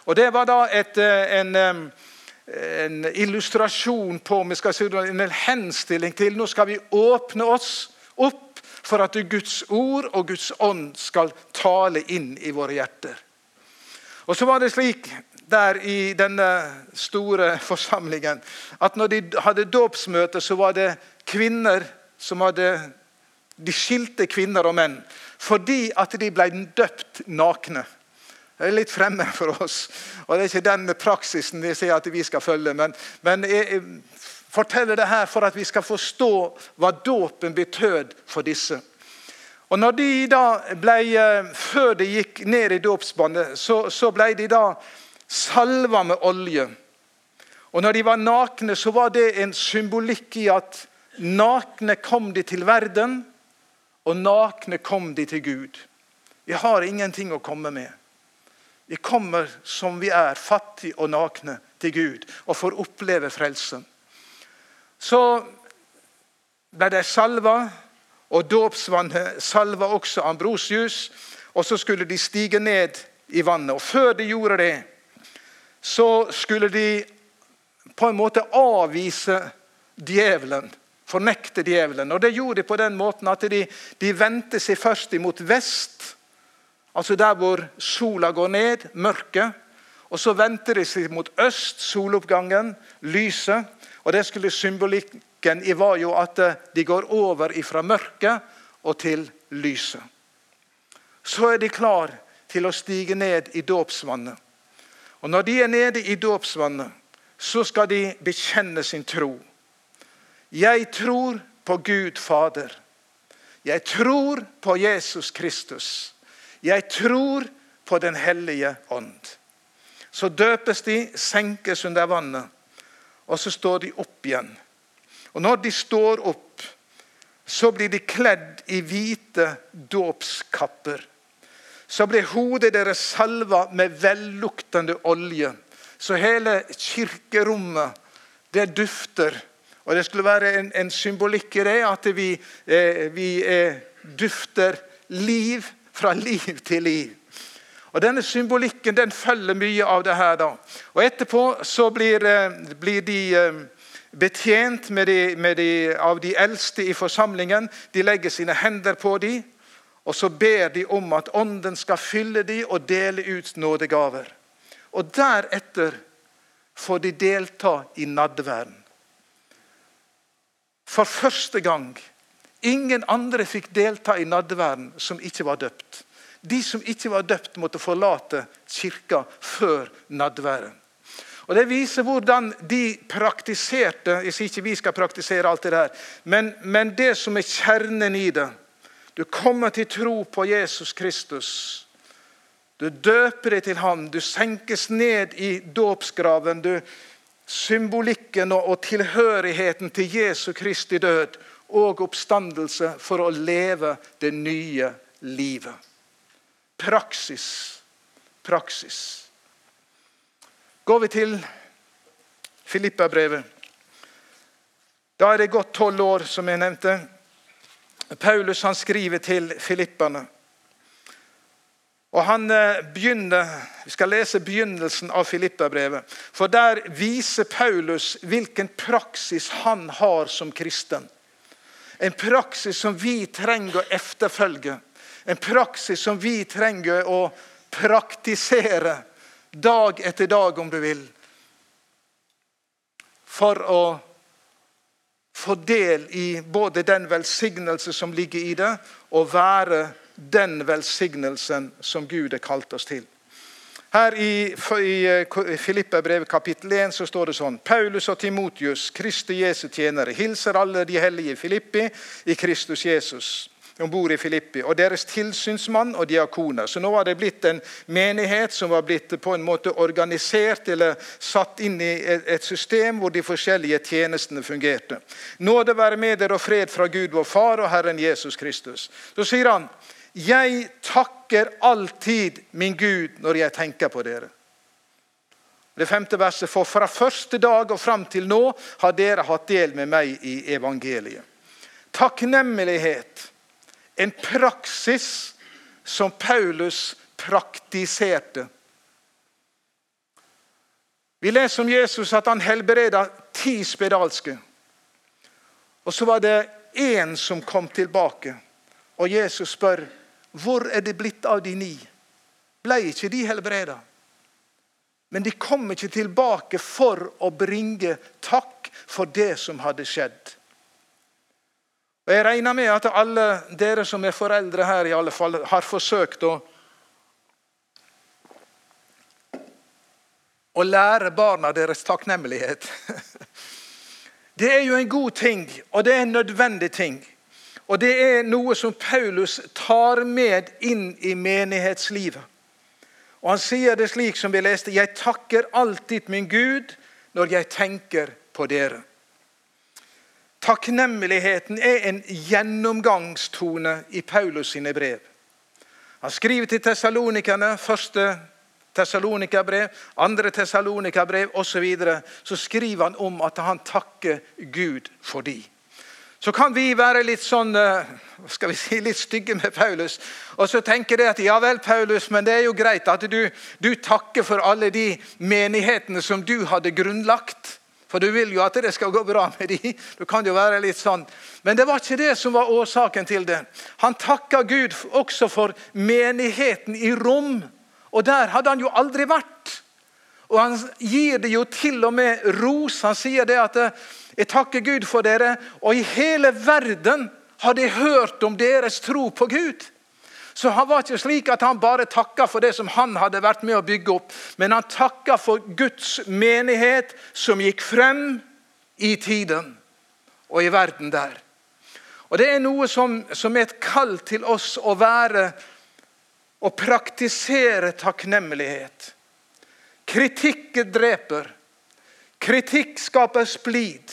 Og 0.06 0.16
Det 0.16 0.32
var 0.32 0.44
da 0.44 0.68
et, 0.72 0.98
eh, 0.98 1.40
en, 1.40 1.56
en 1.56 3.06
illustrasjon 3.14 4.18
på 4.18 4.42
vi 4.48 4.54
skal 4.54 4.74
si, 4.74 4.84
en 4.84 5.30
henstilling 5.30 6.16
til 6.16 6.36
nå 6.36 6.46
skal 6.46 6.66
vi 6.66 6.78
åpne 6.90 7.44
oss 7.44 7.90
opp 8.16 8.60
for 8.82 8.98
at 8.98 9.16
Guds 9.30 9.64
ord 9.68 10.10
og 10.12 10.28
Guds 10.28 10.52
ånd 10.58 10.96
skal 10.96 11.32
tale 11.54 12.02
inn 12.08 12.38
i 12.40 12.50
våre 12.50 12.72
hjerter. 12.72 13.14
Og 14.26 14.36
så 14.36 14.46
var 14.46 14.58
det 14.58 14.72
slik 14.72 15.08
der 15.50 15.78
i 15.82 16.12
denne 16.18 16.48
store 16.94 17.58
forsamlingen 17.70 18.42
at 18.80 18.96
når 18.96 19.06
de 19.06 19.22
hadde 19.38 19.70
dåpsmøte, 19.70 20.40
så 20.40 20.56
var 20.58 20.72
det 20.72 20.96
kvinner 21.26 21.86
som 22.18 22.40
hadde 22.40 22.92
De 23.56 23.72
skilte 23.72 24.26
kvinner 24.30 24.66
og 24.68 24.76
menn 24.78 25.00
fordi 25.42 25.90
at 25.98 26.14
de 26.20 26.28
ble 26.30 26.46
døpt 26.78 27.24
nakne. 27.26 27.82
Det 28.54 28.68
er 28.68 28.76
litt 28.76 28.92
fremme 28.94 29.24
for 29.34 29.50
oss. 29.64 29.88
og 30.28 30.36
Det 30.36 30.44
er 30.44 30.50
ikke 30.52 30.68
den 30.68 30.92
praksisen 30.94 31.64
de 31.64 31.72
sier 31.74 31.96
at 31.96 32.06
vi 32.14 32.22
skal 32.22 32.44
følge. 32.44 32.74
Men, 32.78 32.94
men 33.26 33.42
jeg, 33.50 33.80
forteller 34.52 34.96
det 34.96 35.08
her 35.08 35.26
for 35.26 35.44
at 35.46 35.56
vi 35.56 35.64
skal 35.64 35.82
forstå 35.82 36.32
hva 36.80 36.92
dåpen 37.04 37.54
betød 37.56 38.12
for 38.26 38.44
disse. 38.46 38.78
Og 39.72 39.80
når 39.80 39.96
de 39.96 40.08
da 40.28 40.44
ble, 40.76 40.98
eh, 41.16 41.48
Før 41.54 41.94
de 41.94 42.04
gikk 42.04 42.44
ned 42.44 42.72
i 42.72 42.78
dåpsbåndet, 42.78 43.58
så, 43.58 43.90
så 43.90 44.10
ble 44.12 44.34
de 44.36 44.46
da 44.48 44.74
salva 45.28 46.02
med 46.04 46.20
olje. 46.20 46.68
Og 47.72 47.82
når 47.82 47.92
de 47.92 48.04
var 48.04 48.16
nakne, 48.16 48.76
så 48.76 48.90
var 48.92 49.08
det 49.10 49.40
en 49.40 49.52
symbolikk 49.52 50.36
i 50.36 50.48
at 50.52 50.84
nakne 51.18 51.96
kom 51.96 52.32
de 52.36 52.42
til 52.42 52.66
verden, 52.68 53.22
og 54.04 54.16
nakne 54.16 54.78
kom 54.78 55.14
de 55.14 55.26
til 55.26 55.42
Gud. 55.42 55.78
Vi 56.44 56.52
har 56.58 56.82
ingenting 56.82 57.32
å 57.32 57.42
komme 57.42 57.70
med. 57.70 57.90
Vi 58.86 58.96
kommer 58.96 59.50
som 59.64 60.00
vi 60.02 60.10
er, 60.10 60.34
fattige 60.34 60.98
og 60.98 61.10
nakne, 61.10 61.58
til 61.78 61.92
Gud 61.94 62.26
og 62.46 62.56
får 62.56 62.78
oppleve 62.82 63.30
frelsen. 63.30 63.86
Så 64.98 65.22
ble 66.70 66.88
de 66.92 67.02
salva, 67.06 67.56
og 68.32 68.48
dåpsvannet 68.48 69.42
salva 69.42 69.90
også 69.92 70.22
Ambrosius. 70.24 71.10
Og 71.54 71.66
så 71.68 71.76
skulle 71.76 72.06
de 72.08 72.16
stige 72.18 72.60
ned 72.60 72.96
i 73.28 73.42
vannet. 73.44 73.74
Og 73.74 73.82
før 73.82 74.12
de 74.16 74.24
gjorde 74.24 74.56
det, 74.56 74.76
så 75.80 76.30
skulle 76.32 76.70
de 76.72 77.02
på 77.96 78.08
en 78.08 78.16
måte 78.16 78.44
avvise 78.56 79.36
djevelen. 79.96 80.70
Fornekte 81.12 81.64
djevelen. 81.66 82.12
Og 82.12 82.20
Det 82.20 82.32
gjorde 82.32 82.62
de 82.62 82.68
på 82.68 82.76
den 82.80 82.96
måten 82.96 83.28
at 83.28 83.44
de, 83.50 83.66
de 84.00 84.12
vendte 84.16 84.60
seg 84.60 84.78
først 84.80 85.12
imot 85.14 85.42
vest, 85.44 86.16
altså 86.94 87.16
der 87.16 87.34
hvor 87.36 87.60
sola 87.78 88.32
går 88.32 88.48
ned, 88.48 88.88
mørket. 88.94 89.52
Og 90.12 90.20
så 90.20 90.34
vendte 90.36 90.74
de 90.76 90.84
seg 90.84 91.08
mot 91.12 91.28
øst, 91.40 91.80
soloppgangen, 91.80 92.74
lyset. 93.00 93.64
Og 94.04 94.12
det 94.12 94.26
skulle 94.26 94.50
symbolikken 94.52 95.62
i 95.64 95.72
var 95.72 95.96
jo 95.96 96.12
at 96.20 96.38
eh, 96.38 96.58
de 96.76 96.84
går 96.84 97.08
over 97.10 97.54
fra 97.64 97.82
mørket 97.82 98.40
og 98.82 98.98
til 98.98 99.24
lyset. 99.50 100.02
Så 101.22 101.54
er 101.54 101.56
de 101.62 101.68
klar 101.68 102.12
til 102.48 102.66
å 102.66 102.74
stige 102.74 103.14
ned 103.14 103.54
i 103.56 103.62
dåpsvannet. 103.64 104.36
Og 105.22 105.30
når 105.30 105.42
de 105.46 105.54
er 105.62 105.70
nede 105.70 106.02
i 106.02 106.18
dåpsvannet, 106.20 106.90
så 107.38 107.64
skal 107.64 107.88
de 107.88 108.14
bekjenne 108.20 108.82
sin 108.82 109.04
tro. 109.04 109.38
Jeg 110.52 110.90
tror 110.92 111.40
på 111.64 111.76
Gud 111.76 112.18
Fader. 112.18 112.72
Jeg 113.64 113.84
tror 113.84 114.44
på 114.60 114.76
Jesus 114.76 115.30
Kristus. 115.30 116.14
Jeg 116.62 116.88
tror 116.88 117.44
på 117.84 117.98
Den 117.98 118.14
hellige 118.14 118.76
ånd. 118.88 119.36
Så 120.10 120.28
døpes 120.28 120.82
de, 120.82 121.08
senkes 121.14 121.84
under 121.84 122.06
vannet, 122.06 122.44
og 123.26 123.38
så 123.38 123.50
står 123.50 123.78
de 123.78 123.92
opp 123.96 124.26
igjen. 124.26 124.50
Og 125.32 125.42
Når 125.42 125.56
de 125.56 125.72
står 125.72 126.20
opp, 126.28 126.62
så 127.46 127.72
blir 127.72 127.88
de 127.88 127.98
kledd 127.98 128.62
i 128.66 128.80
hvite 128.80 129.56
dåpskapper. 129.72 131.00
Så 131.88 132.06
blir 132.06 132.28
hodet 132.32 132.72
deres 132.72 133.00
salva 133.12 133.66
med 133.72 133.96
velluktende 134.00 134.96
olje. 135.04 135.52
Så 135.98 136.14
hele 136.14 136.62
kirkerommet, 136.76 137.96
det 138.52 138.76
dufter. 138.76 139.36
Og 139.84 139.96
Det 139.96 140.04
skulle 140.04 140.24
være 140.24 140.58
en, 140.58 140.72
en 140.74 140.90
symbolikk 140.90 141.56
i 141.56 141.64
det, 141.64 141.80
at 141.86 142.16
vi, 142.16 142.32
eh, 142.66 143.14
vi 143.14 143.44
eh, 143.44 143.74
dufter 144.18 144.76
liv 145.08 145.64
fra 145.92 146.14
liv 146.14 146.58
til 146.64 146.82
liv. 146.82 147.10
Og 147.92 148.02
Denne 148.02 148.22
symbolikken 148.22 148.96
den 148.96 149.12
følger 149.12 149.54
mye 149.54 149.84
av 149.84 150.04
det 150.04 150.16
her. 150.16 150.36
da. 150.36 150.54
Og 150.94 151.04
Etterpå 151.04 151.56
så 151.62 151.90
blir, 151.90 152.24
eh, 152.24 152.50
blir 152.80 153.00
de 153.00 153.34
eh, 153.34 153.52
betjent 154.18 154.90
med 154.90 155.06
de, 155.06 155.36
med 155.36 155.56
de, 155.56 155.96
av 155.98 156.20
de 156.20 156.34
eldste 156.36 156.84
i 156.84 156.92
forsamlingen. 156.92 157.68
De 157.94 158.02
legger 158.02 158.30
sine 158.30 158.54
hender 158.54 158.94
på 158.94 159.18
dem, 159.18 159.44
og 160.04 160.14
så 160.14 160.28
ber 160.28 160.68
de 160.68 160.84
om 160.86 161.12
at 161.12 161.28
Ånden 161.34 161.76
skal 161.76 161.96
fylle 161.96 162.42
dem 162.42 162.64
og 162.68 162.88
dele 162.88 163.22
ut 163.22 163.56
nådegaver. 163.56 164.24
Og 164.92 165.14
Deretter 165.16 165.92
får 166.74 166.98
de 166.98 167.10
delta 167.10 167.82
i 167.96 168.04
nadverden. 168.04 168.81
For 170.92 171.08
første 171.08 171.60
gang. 171.64 171.94
Ingen 172.62 173.04
andre 173.08 173.46
fikk 173.48 173.70
delta 173.74 174.18
i 174.20 174.28
nadverden 174.28 174.92
som 175.00 175.20
ikke 175.20 175.46
var 175.48 175.58
døpt. 175.62 176.02
De 176.42 176.58
som 176.62 176.82
ikke 176.84 177.10
var 177.10 177.24
døpt, 177.24 177.56
måtte 177.56 177.80
forlate 177.80 178.44
kirka 178.68 179.22
før 179.40 179.88
nadværen. 180.08 180.74
Og 181.48 181.54
Det 181.54 181.68
viser 181.68 182.06
hvordan 182.06 182.52
de 182.70 182.98
praktiserte 183.10 184.20
Jeg 184.24 184.32
sier 184.32 184.46
ikke 184.46 184.62
vi 184.62 184.74
skal 184.78 184.94
praktisere 184.94 185.48
alt 185.50 185.62
det 185.62 185.72
der, 185.72 185.88
men, 186.24 186.52
men 186.62 186.92
det 186.96 187.16
som 187.18 187.36
er 187.36 187.42
kjernen 187.42 188.14
i 188.16 188.30
det 188.30 188.46
Du 189.16 189.24
kommer 189.24 189.68
til 189.68 189.86
tro 189.86 190.22
på 190.24 190.44
Jesus 190.44 190.92
Kristus. 190.92 191.48
Du 192.80 192.88
døper 192.88 193.50
deg 193.50 193.62
til 193.62 193.76
ham, 193.76 194.06
du 194.10 194.20
senkes 194.20 194.88
ned 194.90 195.34
i 195.34 195.58
dåpsgraven. 195.60 196.62
Symbolikken 197.52 198.52
og, 198.56 198.78
tilhørigheten 198.80 199.90
til 199.92 200.14
Jesu 200.16 200.52
Kristi 200.56 200.98
død 200.98 201.36
og 201.76 202.00
oppstandelse 202.00 202.94
for 203.00 203.20
å 203.20 203.32
leve 203.32 203.96
det 204.24 204.30
nye 204.32 204.88
livet. 205.28 205.90
Praksis. 206.80 207.44
Praksis. 208.42 208.98
Går 210.84 211.04
vi 211.04 211.10
til 211.12 211.36
Filippa-brevet. 212.64 213.44
Da 215.20 215.34
er 215.34 215.44
det 215.44 215.52
gått 215.52 215.74
tolv 215.76 216.00
år, 216.00 216.24
som 216.26 216.48
jeg 216.48 216.58
nevnte. 216.58 216.96
Paulus 218.18 218.64
han 218.64 218.74
skriver 218.74 219.20
til 219.22 219.52
filipperne. 219.60 220.24
Og 222.12 222.24
han 222.24 222.50
eh, 222.50 222.82
begynner, 222.94 223.48
Vi 223.84 223.90
skal 223.90 224.12
lese 224.12 224.40
begynnelsen 224.40 225.10
av 225.10 225.24
Filippa-brevet. 225.24 226.04
For 226.08 226.48
Der 226.48 226.82
viser 226.88 227.44
Paulus 227.44 228.16
hvilken 228.22 228.68
praksis 228.68 229.48
han 229.64 229.88
har 229.90 230.26
som 230.26 230.52
kristen. 230.52 231.08
En 231.98 232.12
praksis 232.12 232.78
som 232.78 232.96
vi 232.98 233.26
trenger 233.26 233.80
å 233.80 233.88
efterfølge. 233.90 234.76
En 235.24 235.36
praksis 235.36 236.00
som 236.00 236.18
vi 236.18 236.44
trenger 236.44 237.08
å 237.08 237.30
praktisere 237.70 238.96
dag 239.50 240.00
etter 240.00 240.26
dag, 240.26 240.58
om 240.58 240.70
du 240.70 240.78
vil. 240.80 241.02
For 243.24 243.62
å 243.62 243.82
få 245.32 245.54
del 245.54 246.06
i 246.10 246.42
både 246.42 246.82
den 246.82 247.08
velsignelse 247.08 247.92
som 247.92 248.12
ligger 248.12 248.40
i 248.40 248.54
det, 248.54 248.72
og 249.10 249.30
være 249.32 249.86
den 250.14 250.66
velsignelsen 250.66 251.72
som 251.80 252.06
Gud 252.08 252.32
har 252.32 252.42
kalt 252.42 252.72
oss 252.72 252.84
til. 252.84 253.04
Her 253.92 254.14
I, 254.14 254.54
i 255.52 255.56
Filippa 255.56 256.00
kapittel 256.24 256.72
1 256.72 256.94
så 256.96 257.06
står 257.06 257.28
det 257.28 257.36
sånn 257.36 257.58
Paulus 257.60 258.08
og 258.08 258.18
Timotius, 258.18 258.86
Kristi 258.90 259.42
Jesu 259.42 259.68
tjenere, 259.68 260.14
hilser 260.16 260.56
alle 260.56 260.86
de 260.88 260.96
hellige 260.96 261.36
Filippi 261.36 261.88
i 262.24 262.34
Kristus 262.34 262.86
Jesus 262.86 263.50
om 263.78 263.90
bord 263.90 264.12
i 264.12 264.16
Filippi, 264.16 264.62
og 264.62 264.76
deres 264.76 265.04
tilsynsmann 265.08 265.94
og 265.96 266.06
diakoner. 266.08 266.66
Så 266.66 266.80
nå 266.80 266.90
var 266.92 267.06
det 267.08 267.16
blitt 267.18 267.44
en 267.48 267.60
menighet 267.86 268.52
som 268.52 268.70
var 268.70 268.84
blitt 268.86 269.14
på 269.20 269.34
en 269.34 269.44
måte 269.44 269.72
organisert 269.72 270.68
eller 270.68 270.96
satt 271.18 271.60
inn 271.64 271.80
i 271.80 271.92
et 272.04 272.44
system 272.44 273.00
hvor 273.00 273.12
de 273.14 273.24
forskjellige 273.24 273.80
tjenestene 273.88 274.42
fungerte. 274.42 275.00
Nåde 275.38 275.76
være 275.76 275.96
med 275.96 276.20
dere 276.20 276.36
og 276.36 276.44
fred 276.44 276.70
fra 276.70 276.86
Gud 276.92 277.16
vår 277.16 277.24
Far 277.28 277.64
og 277.64 277.70
Herren 277.72 277.98
Jesus 277.98 278.36
Kristus. 278.36 278.90
Så 279.16 279.24
sier 279.24 279.50
han, 279.50 279.68
'Jeg 280.12 280.68
takker 280.82 281.48
alltid 281.60 282.44
min 282.50 282.76
Gud 282.76 283.10
når 283.18 283.36
jeg 283.36 283.52
tenker 283.52 283.88
på 283.88 284.02
dere'. 284.02 284.28
Det 285.74 285.86
femte 285.86 286.18
verset, 286.18 286.50
For 286.50 286.64
fra 286.64 286.86
første 286.86 287.38
dag 287.38 287.70
og 287.70 287.80
fram 287.80 288.04
til 288.04 288.28
nå 288.28 288.52
har 288.78 288.92
dere 288.92 289.22
hatt 289.22 289.46
del 289.48 289.74
med 289.74 289.88
meg 289.88 290.18
i 290.22 290.52
evangeliet. 290.52 291.24
Takknemlighet 291.92 293.32
en 293.96 294.10
praksis 294.10 295.34
som 295.84 296.10
Paulus 296.10 296.96
praktiserte. 297.16 298.46
Vi 301.20 301.30
leser 301.30 301.62
om 301.62 301.68
Jesus 301.70 302.12
at 302.12 302.26
han 302.26 302.40
helbreda 302.40 303.06
ti 303.32 303.64
spedalske. 303.64 304.38
Og 305.84 305.94
Så 305.94 306.04
var 306.04 306.20
det 306.20 306.48
én 306.74 307.16
som 307.16 307.42
kom 307.42 307.68
tilbake. 307.68 308.34
Og 308.96 309.08
Jesus 309.08 309.50
spør 309.50 309.86
hvor 310.32 310.68
er 310.72 310.80
det 310.80 310.96
blitt 310.98 311.26
av 311.28 311.42
de 311.44 311.54
ni. 311.56 311.72
Ble 312.62 312.78
ikke 312.90 313.10
de 313.12 313.24
helbreda? 313.26 313.78
Men 315.12 315.24
de 315.26 315.34
kom 315.36 315.66
ikke 315.74 315.90
tilbake 315.92 316.58
for 316.58 317.04
å 317.20 317.28
bringe 317.36 317.98
takk 318.24 318.70
for 318.72 319.10
det 319.12 319.34
som 319.40 319.60
hadde 319.60 319.84
skjedd. 319.84 320.36
Og 322.06 322.14
Jeg 322.14 322.24
regner 322.24 322.56
med 322.56 322.70
at 322.72 322.88
alle 322.88 323.26
dere 323.58 323.84
som 323.86 324.04
er 324.04 324.16
foreldre 324.16 324.64
her, 324.66 324.88
i 324.88 324.96
alle 324.96 325.12
fall 325.14 325.36
har 325.50 325.66
forsøkt 325.66 326.24
å 326.26 326.32
å 330.52 330.62
lære 330.62 331.10
barna 331.16 331.52
deres 331.52 331.84
takknemlighet. 331.84 332.68
Det 334.36 334.48
er 334.52 334.62
jo 334.64 334.76
en 334.76 334.88
god 334.88 335.14
ting, 335.14 335.44
og 335.70 335.84
det 335.84 335.92
er 335.92 336.02
en 336.02 336.14
nødvendig 336.16 336.70
ting. 336.72 336.94
Og 337.72 337.80
det 337.80 337.92
er 338.04 338.26
noe 338.28 338.52
som 338.58 338.74
Paulus 338.76 339.38
tar 339.56 340.02
med 340.04 340.50
inn 340.60 340.90
i 341.00 341.14
menighetslivet. 341.16 342.20
Og 343.22 343.30
Han 343.30 343.40
sier 343.40 343.78
det 343.78 343.88
slik 343.88 344.18
som 344.20 344.32
vi 344.32 344.42
leste.: 344.44 344.74
Jeg 344.74 344.92
takker 344.98 345.48
alltid 345.52 346.10
min 346.12 346.28
Gud 346.28 346.74
når 347.16 347.32
jeg 347.32 347.48
tenker 347.48 348.12
på 348.32 348.46
dere. 348.46 348.82
Takknemligheten 350.42 351.58
er 351.58 351.88
en 351.88 352.02
gjennomgangstone 352.08 353.84
i 353.90 354.02
Paulus 354.02 354.50
sine 354.52 354.74
brev. 354.74 354.98
Han 356.00 356.10
skriver 356.10 356.46
til 356.46 356.60
tessalonikerne, 356.60 357.58
første 357.58 358.18
Tessalonika-brev, 358.74 359.68
andre 359.96 360.30
tessalonikerbrev 360.30 361.28
osv. 361.34 361.44
Så, 361.44 361.60
videre, 361.60 362.00
så 362.22 362.36
skriver 362.36 362.84
han 362.84 362.96
om 362.98 363.20
at 363.20 363.38
han 363.38 363.58
takker 363.58 364.18
Gud 364.52 364.88
for 365.00 365.20
de. 365.20 365.42
Så 366.22 366.30
kan 366.30 366.54
vi 366.54 366.68
være 366.78 367.00
litt 367.02 367.22
sånn, 367.24 367.50
eh, 367.58 367.88
skal 368.30 368.52
vi 368.52 368.54
si, 368.54 368.76
litt 368.80 368.96
stygge 368.96 369.34
med 369.34 369.50
Paulus. 369.54 369.96
Og 370.38 370.46
så 370.46 370.60
tenker 370.62 370.96
de 370.96 371.08
at 371.10 371.18
ja 371.18 371.40
vel, 371.42 371.58
Paulus, 371.58 372.10
men 372.14 372.22
det 372.22 372.36
er 372.36 372.44
jo 372.44 372.52
greit 372.54 372.86
at 372.86 373.08
du, 373.10 373.26
du 373.58 373.74
takker 373.74 374.22
for 374.22 374.38
alle 374.38 374.68
de 374.70 374.92
menighetene 375.18 375.98
som 376.02 376.22
du 376.22 376.44
hadde 376.46 376.70
grunnlagt. 376.70 377.56
For 377.90 377.98
du 377.98 378.06
vil 378.14 378.30
jo 378.36 378.44
at 378.44 378.54
det 378.54 378.70
skal 378.72 378.92
gå 378.94 379.02
bra 379.04 379.32
med 379.34 379.50
de. 379.50 379.72
Du 379.98 380.04
kan 380.06 380.22
jo 380.24 380.36
være 380.36 380.60
litt 380.62 380.78
sånn. 380.78 381.02
Men 381.42 381.58
det 381.58 381.66
var 381.66 381.82
ikke 381.82 381.98
det 381.98 382.14
som 382.16 382.38
var 382.38 382.54
årsaken 382.54 383.08
til 383.10 383.26
det. 383.26 383.40
Han 383.82 383.98
takka 383.98 384.44
Gud 384.46 384.78
også 384.94 385.26
for 385.28 385.56
menigheten 385.74 386.78
i 386.78 386.94
Rom. 386.94 387.42
Og 387.90 388.06
der 388.06 388.30
hadde 388.30 388.54
han 388.54 388.62
jo 388.62 388.70
aldri 388.70 389.08
vært. 389.10 389.58
Og 390.30 390.38
han 390.38 390.54
gir 390.78 391.18
det 391.18 391.34
jo 391.34 391.42
til 391.50 391.82
og 391.84 391.92
med 391.98 392.22
ros. 392.38 392.78
Han 392.86 392.94
sier 392.96 393.26
det 393.28 393.42
at 393.42 393.58
jeg 394.16 394.28
takker 394.28 394.60
Gud 394.60 394.86
for 394.88 395.04
dere, 395.06 395.36
og 395.62 395.76
i 395.76 395.84
hele 395.94 396.32
verden 396.36 397.08
har 397.42 397.54
de 397.58 397.68
hørt 397.68 398.22
om 398.22 398.36
deres 398.38 398.80
tro 398.80 399.08
på 399.10 399.26
Gud. 399.26 399.64
Så 400.34 400.48
han 400.48 400.68
var 400.68 400.84
ikke 400.84 401.00
slik 401.00 401.28
at 401.28 401.42
han 401.44 401.60
bare 401.60 401.84
takka 401.90 402.26
for 402.30 402.40
det 402.40 402.54
som 402.56 402.70
han 402.72 402.96
hadde 402.96 403.20
vært 403.24 403.42
med 403.44 403.58
å 403.58 403.64
bygge 403.66 403.92
opp, 403.92 404.12
men 404.40 404.54
han 404.54 404.68
takka 404.68 405.18
for 405.20 405.42
Guds 405.56 406.00
menighet 406.06 406.94
som 407.12 407.40
gikk 407.40 407.60
frem 407.64 408.20
i 408.80 408.94
tiden 408.96 409.52
og 410.32 410.40
i 410.44 410.52
verden 410.52 410.92
der. 410.92 411.18
Og 412.12 412.18
Det 412.18 412.28
er 412.28 412.40
noe 412.44 412.68
som, 412.68 412.98
som 413.16 413.36
er 413.36 413.46
et 413.46 413.60
kall 413.60 413.98
til 414.04 414.24
oss 414.28 414.58
å 414.60 414.74
være 414.76 415.30
og 416.42 416.56
praktisere 416.58 417.72
takknemlighet. 417.78 418.90
Kritikk 419.88 420.58
dreper. 420.72 421.30
Kritikk 422.22 422.78
skaper 422.78 423.26
splid. 423.26 423.90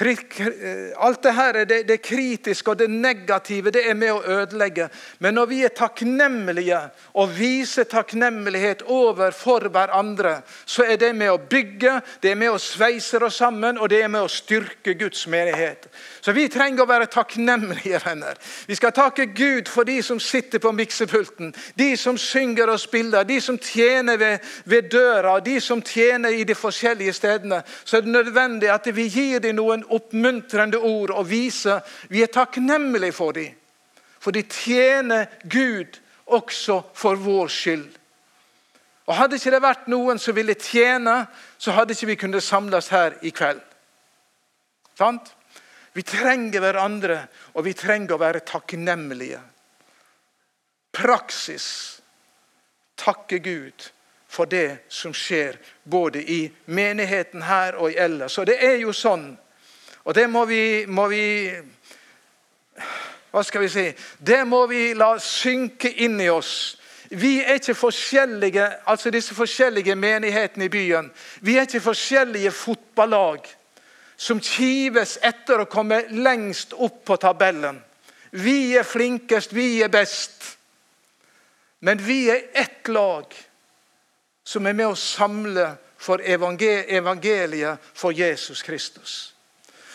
Eh, 0.00 0.92
alt 0.96 1.22
det 1.22 1.32
her, 1.32 1.52
det, 1.64 1.82
det 1.88 2.02
kritiske 2.02 2.70
og 2.70 2.78
det 2.78 2.88
negative 2.90 3.70
det 3.70 3.82
er 3.90 3.96
med 3.98 4.12
å 4.14 4.22
ødelegge. 4.40 4.88
Men 5.20 5.36
når 5.36 5.48
vi 5.50 5.58
er 5.64 5.74
takknemlige 5.76 6.78
og 7.20 7.34
viser 7.36 7.84
takknemlighet 7.84 8.86
overfor 8.88 9.68
hverandre, 9.68 10.38
så 10.64 10.86
er 10.88 10.96
det 10.96 11.12
med 11.16 11.32
å 11.34 11.40
bygge, 11.50 11.98
det 12.22 12.32
er 12.32 12.38
med 12.40 12.54
å 12.54 12.62
sveise 12.62 13.20
oss 13.20 13.40
sammen, 13.42 13.78
og 13.78 13.90
det 13.92 14.00
er 14.04 14.08
med 14.08 14.24
å 14.24 14.30
styrke 14.32 14.94
Guds 14.96 15.26
menighet. 15.28 15.90
Så 16.20 16.32
vi 16.32 16.46
trenger 16.48 16.84
å 16.84 16.88
være 16.88 17.10
takknemlige, 17.12 18.00
venner. 18.04 18.40
Vi 18.66 18.78
skal 18.78 18.96
takke 18.96 19.28
Gud 19.36 19.68
for 19.68 19.84
de 19.84 19.98
som 20.02 20.20
sitter 20.20 20.62
på 20.64 20.72
miksepulten, 20.72 21.52
de 21.76 21.90
som 22.00 22.16
synger 22.18 22.72
og 22.72 22.80
spiller, 22.80 23.28
de 23.28 23.40
som 23.40 23.58
tjener 23.60 24.16
ved, 24.20 24.48
ved 24.64 24.88
døra, 24.92 25.36
de 25.44 25.58
som 25.60 25.82
tjener 25.84 26.40
i 26.40 26.44
de 26.48 26.56
forskjellige 26.56 27.12
stedene. 27.20 27.60
Så 27.84 27.98
er 27.98 28.06
det 28.06 28.16
nødvendig 28.16 28.72
at 28.72 28.88
vi 28.96 29.08
gir 29.10 29.44
dem 29.44 29.58
noen 29.60 29.84
oppmuntrende 29.96 30.78
ord 30.78 31.12
og 31.14 31.28
vise 31.30 31.80
vi 32.08 32.22
er 32.22 32.32
takknemlige 32.32 33.16
for 33.16 33.36
dem. 33.36 33.56
For 34.20 34.36
de 34.36 34.42
tjener 34.42 35.26
Gud 35.48 35.96
også 36.30 36.82
for 36.94 37.16
vår 37.16 37.48
skyld. 37.48 37.88
Og 39.10 39.16
Hadde 39.16 39.40
ikke 39.40 39.50
det 39.50 39.62
vært 39.64 39.88
noen 39.90 40.20
som 40.22 40.36
ville 40.36 40.54
tjene, 40.54 41.24
så 41.58 41.74
hadde 41.74 41.96
ikke 41.96 42.12
vi 42.12 42.18
kunnet 42.20 42.46
samles 42.46 42.90
her 42.92 43.16
i 43.26 43.32
kveld. 43.34 43.62
Sant? 44.98 45.32
Vi 45.96 46.04
trenger 46.06 46.62
hverandre, 46.62 47.24
og 47.58 47.64
vi 47.66 47.74
trenger 47.74 48.14
å 48.14 48.20
være 48.20 48.44
takknemlige. 48.46 49.40
Praksis. 50.94 51.66
Takke 53.00 53.40
Gud 53.42 53.90
for 54.30 54.46
det 54.46 54.84
som 54.92 55.14
skjer 55.16 55.58
både 55.82 56.22
i 56.22 56.44
menigheten 56.70 57.42
her 57.42 57.80
og 57.80 57.90
i 57.90 57.98
ellers. 57.98 58.38
Og 58.38 58.46
det 58.46 58.60
er 58.62 58.76
jo 58.84 58.94
sånn 58.94 59.32
og 60.04 60.14
det 60.14 60.26
må 60.30 60.44
vi, 60.48 60.86
må 60.86 61.06
vi 61.10 61.24
Hva 63.30 63.42
skal 63.46 63.62
vi 63.62 63.68
si? 63.70 63.86
Det 64.18 64.42
må 64.48 64.64
vi 64.66 64.94
la 64.98 65.12
synke 65.22 65.90
inn 66.02 66.18
i 66.20 66.30
oss. 66.32 66.76
Vi 67.10 67.40
er 67.42 67.58
ikke 67.58 67.74
forskjellige, 67.74 68.64
altså 68.86 69.10
disse 69.10 69.34
forskjellige 69.34 69.94
menighetene 69.94 70.66
i 70.66 70.72
byen. 70.72 71.10
Vi 71.40 71.56
er 71.56 71.66
ikke 71.66 71.80
forskjellige 71.80 72.50
fotballag 72.50 73.46
som 74.16 74.40
kives 74.42 75.16
etter 75.22 75.62
å 75.62 75.68
komme 75.70 76.02
lengst 76.10 76.74
opp 76.74 77.04
på 77.06 77.16
tabellen. 77.22 77.80
Vi 78.30 78.76
er 78.78 78.86
flinkest, 78.86 79.54
vi 79.54 79.82
er 79.82 79.90
best. 79.90 80.56
Men 81.80 82.02
vi 82.06 82.28
er 82.30 82.50
ett 82.54 82.88
lag 82.88 83.34
som 84.44 84.66
er 84.66 84.76
med 84.76 84.92
å 84.92 84.98
samle 84.98 85.66
for 86.00 86.22
evangeliet 86.22 87.90
for 87.94 88.12
Jesus 88.12 88.62
Kristus. 88.62 89.34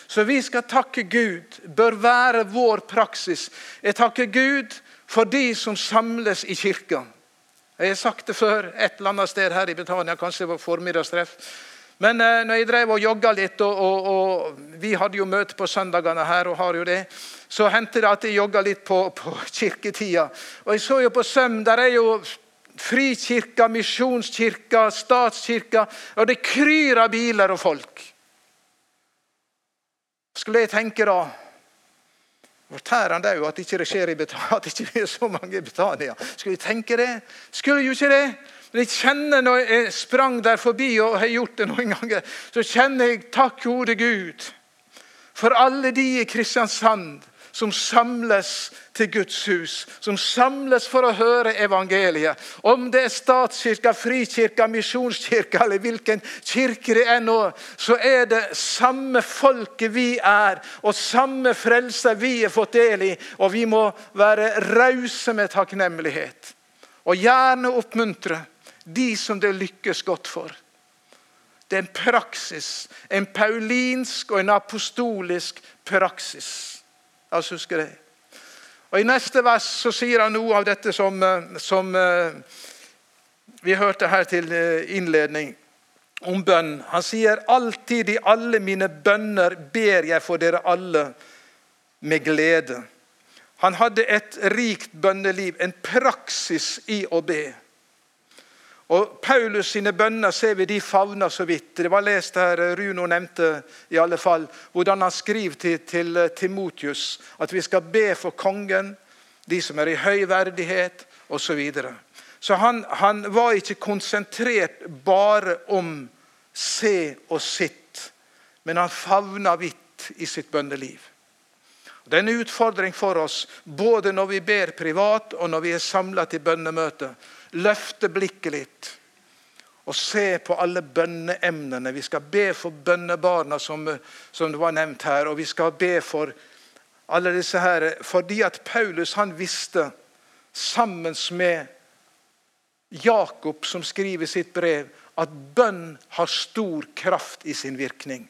Så 0.06 0.24
vi 0.24 0.38
skal 0.42 0.62
takke 0.62 1.02
Gud, 1.02 1.60
bør 1.66 1.98
være 2.00 2.44
vår 2.50 2.84
praksis. 2.88 3.50
Jeg 3.82 3.98
takker 3.98 4.30
Gud 4.30 4.80
for 5.06 5.24
de 5.24 5.54
som 5.54 5.76
samles 5.76 6.44
i 6.44 6.54
kirka. 6.54 7.04
Jeg 7.78 7.92
har 7.92 7.98
sagt 8.00 8.26
det 8.26 8.36
før 8.36 8.70
et 8.72 8.98
eller 8.98 9.12
annet 9.12 9.30
sted 9.30 9.52
her 9.52 9.68
i 9.68 9.74
Betania, 9.76 10.16
kanskje 10.16 10.46
det 10.46 10.54
var 10.54 10.62
formiddagstreff. 10.62 11.36
Men 11.98 12.20
eh, 12.20 12.42
når 12.44 12.60
jeg 12.60 12.68
drev 12.68 12.92
og 12.92 13.00
jogga 13.00 13.32
litt, 13.36 13.60
og, 13.64 13.78
og, 13.84 14.08
og, 14.12 14.64
vi 14.80 14.94
hadde 14.96 15.16
jo 15.16 15.28
møte 15.28 15.56
på 15.56 15.68
søndagene 15.68 16.24
her, 16.28 16.48
og 16.50 16.58
har 16.60 16.76
jo 16.76 16.84
det, 16.88 16.98
så 17.48 17.70
hendte 17.72 18.02
det 18.04 18.10
at 18.10 18.24
jeg 18.24 18.36
jogga 18.36 18.62
litt 18.64 18.82
på, 18.84 18.98
på 19.16 19.32
kirketida. 19.48 20.26
Og 20.66 20.74
jeg 20.76 20.84
så 20.84 21.00
jo 21.04 21.12
på 21.12 21.24
Søm, 21.24 21.62
der 21.64 21.84
er 21.86 21.94
jo 21.96 22.18
frikirka, 22.76 23.68
misjonskirka, 23.72 24.90
statskirka, 24.92 25.86
og 26.20 26.28
det 26.28 26.42
kryr 26.44 27.00
av 27.06 27.12
biler 27.12 27.54
og 27.54 27.60
folk. 27.60 28.04
Skulle 30.36 30.64
jeg 30.66 30.72
tenke 30.72 31.08
da 31.08 31.24
Fortærende 32.66 33.30
òg 33.38 33.44
at 33.46 33.58
ikke 33.62 33.78
det 33.78 33.84
skjer 33.86 34.10
i 34.10 34.16
Betania, 34.18 34.56
at 34.58 34.64
ikke 34.66 34.88
det 34.90 35.02
er 35.04 35.06
så 35.06 35.28
mange 35.30 35.54
i 35.54 35.62
Betania. 35.62 36.16
Skulle 36.34 36.56
jeg 36.56 36.62
tenke 36.64 36.96
det? 36.98 37.20
Skulle 37.54 37.84
jo 37.86 37.94
ikke 37.94 38.08
det. 38.10 38.24
Men 38.72 38.80
jeg 38.82 38.88
kjenner 38.90 39.44
når 39.46 39.60
jeg 39.60 39.92
sprang 39.94 40.40
der 40.44 40.58
forbi 40.58 40.88
og 41.00 41.20
har 41.20 41.30
gjort 41.30 41.54
det 41.60 41.68
noen 41.70 41.94
ganger, 41.94 42.26
så 42.50 42.64
kjenner 42.66 43.12
jeg 43.12 43.28
takk, 43.30 43.62
gode 43.62 43.94
Gud, 43.94 44.48
for 45.36 45.54
alle 45.54 45.94
de 45.94 46.08
i 46.20 46.26
Kristiansand 46.26 47.22
som 47.56 47.72
samles 47.72 48.50
til 48.92 49.08
Guds 49.14 49.36
hus, 49.48 49.74
som 50.04 50.18
samles 50.20 50.84
for 50.92 51.06
å 51.08 51.14
høre 51.16 51.54
evangeliet. 51.64 52.36
Om 52.68 52.90
det 52.92 53.06
er 53.06 53.14
statskirka, 53.14 53.94
frikirka, 53.96 54.66
misjonskirka 54.68 55.62
eller 55.64 55.80
hvilken 55.80 56.20
kirke 56.44 56.98
det 56.98 57.06
er 57.14 57.24
nå, 57.24 57.38
så 57.80 57.96
er 57.96 58.28
det 58.28 58.42
samme 58.60 59.22
folket 59.24 59.94
vi 59.94 60.18
er, 60.20 60.60
og 60.84 60.98
samme 60.98 61.54
frelse 61.56 62.12
vi 62.20 62.34
er 62.44 62.52
fått 62.52 62.76
del 62.76 63.08
i. 63.08 63.10
Og 63.40 63.54
vi 63.56 63.64
må 63.64 63.86
være 64.20 64.52
rause 64.74 65.32
med 65.32 65.48
takknemlighet. 65.56 66.52
Og 67.08 67.16
gjerne 67.16 67.72
oppmuntre 67.72 68.42
de 68.84 69.14
som 69.16 69.40
det 69.40 69.56
lykkes 69.56 70.04
godt 70.04 70.28
for. 70.28 70.52
Det 71.66 71.80
er 71.80 71.86
en 71.86 71.94
praksis, 72.04 72.86
en 73.10 73.26
paulinsk 73.26 74.36
og 74.36 74.44
en 74.44 74.58
apostolisk 74.60 75.64
praksis. 75.88 76.75
La 77.30 77.40
oss 77.42 77.52
huske 77.52 77.78
det. 77.80 77.90
Og 78.92 79.00
I 79.00 79.06
neste 79.06 79.42
vers 79.44 79.66
så 79.82 79.90
sier 79.94 80.22
han 80.22 80.34
noe 80.36 80.54
av 80.56 80.66
dette 80.66 80.92
som, 80.94 81.18
eh, 81.22 81.58
som 81.58 81.94
eh, 81.96 82.36
vi 83.66 83.74
hørte 83.74 84.08
her 84.08 84.24
til 84.30 84.52
eh, 84.52 84.96
innledning 84.96 85.54
om 86.30 86.44
bønn. 86.44 86.78
Han 86.92 87.02
sier 87.04 87.42
alltid 87.50 88.14
i 88.14 88.20
alle 88.22 88.60
mine 88.62 88.88
bønner 88.88 89.56
ber 89.72 90.06
jeg 90.08 90.22
for 90.22 90.40
dere 90.40 90.62
alle 90.64 91.10
med 92.06 92.24
glede. 92.24 92.78
Han 93.64 93.74
hadde 93.74 94.04
et 94.04 94.38
rikt 94.52 94.92
bønneliv, 94.92 95.56
en 95.60 95.72
praksis 95.82 96.76
i 96.92 97.02
å 97.10 97.22
be. 97.24 97.50
Og 98.94 99.18
Paulus 99.22 99.72
sine 99.74 99.90
bønner 99.98 100.30
ser 100.30 100.54
vi 100.54 100.64
de 100.70 100.78
favner 100.80 101.30
så 101.32 101.44
vidt. 101.44 101.72
Det 101.76 101.90
var 101.90 102.04
lest 102.06 102.36
her, 102.38 102.60
Runo 102.78 103.08
nevnte 103.10 103.48
i 103.90 103.98
alle 103.98 104.18
fall, 104.18 104.46
hvordan 104.72 105.02
han 105.02 105.14
skriver 105.14 105.58
til, 105.58 105.80
til 105.82 106.16
eh, 106.16 106.30
Timotius 106.30 107.18
at 107.42 107.52
vi 107.52 107.62
skal 107.66 107.82
be 107.82 108.14
for 108.14 108.36
kongen, 108.38 108.94
de 109.46 109.58
som 109.62 109.78
er 109.82 109.90
i 109.90 109.98
høy 109.98 110.26
verdighet 110.30 111.06
osv. 111.28 111.42
Så, 111.46 111.54
videre. 111.58 111.94
så 112.40 112.54
han, 112.54 112.84
han 112.88 113.24
var 113.34 113.58
ikke 113.58 113.74
konsentrert 113.74 114.86
bare 115.04 115.56
om 115.74 116.08
se 116.54 117.16
og 117.28 117.42
sitt, 117.42 118.12
men 118.62 118.78
han 118.78 118.90
favna 118.90 119.56
vidt 119.58 120.12
i 120.16 120.26
sitt 120.26 120.50
bønneliv. 120.50 121.00
Det 122.06 122.20
er 122.20 122.22
en 122.22 122.38
utfordring 122.38 122.94
for 122.94 123.18
oss, 123.18 123.48
både 123.64 124.12
når 124.14 124.26
vi 124.30 124.40
ber 124.40 124.70
privat 124.78 125.34
og 125.34 125.50
når 125.50 125.64
vi 125.64 125.72
er 125.74 125.82
samla 125.82 126.24
til 126.30 126.44
bønnemøte 126.46 127.10
løfte 127.52 128.08
blikket 128.08 128.52
litt 128.52 128.92
og 129.86 129.94
se 129.94 130.38
på 130.42 130.56
alle 130.58 130.82
bønneemnene. 130.82 131.92
Vi 131.94 132.02
skal 132.02 132.24
be 132.26 132.48
for 132.58 132.74
bønnebarna, 132.74 133.58
som, 133.62 133.86
som 134.34 134.50
det 134.50 134.58
var 134.58 134.74
nevnt 134.74 135.06
her. 135.06 135.28
Og 135.30 135.38
vi 135.38 135.46
skal 135.46 135.76
be 135.78 136.00
for 136.02 136.32
alle 137.14 137.30
disse 137.36 137.60
her. 137.62 137.92
Fordi 138.02 138.40
at 138.42 138.60
Paulus 138.66 139.14
han 139.14 139.36
visste, 139.38 139.90
sammen 140.52 141.14
med 141.30 141.66
Jakob, 142.88 143.66
som 143.66 143.84
skriver 143.84 144.26
sitt 144.26 144.54
brev, 144.54 144.88
at 145.16 145.30
bønn 145.54 145.98
har 146.18 146.26
stor 146.26 146.86
kraft 146.96 147.46
i 147.46 147.54
sin 147.54 147.78
virkning. 147.78 148.26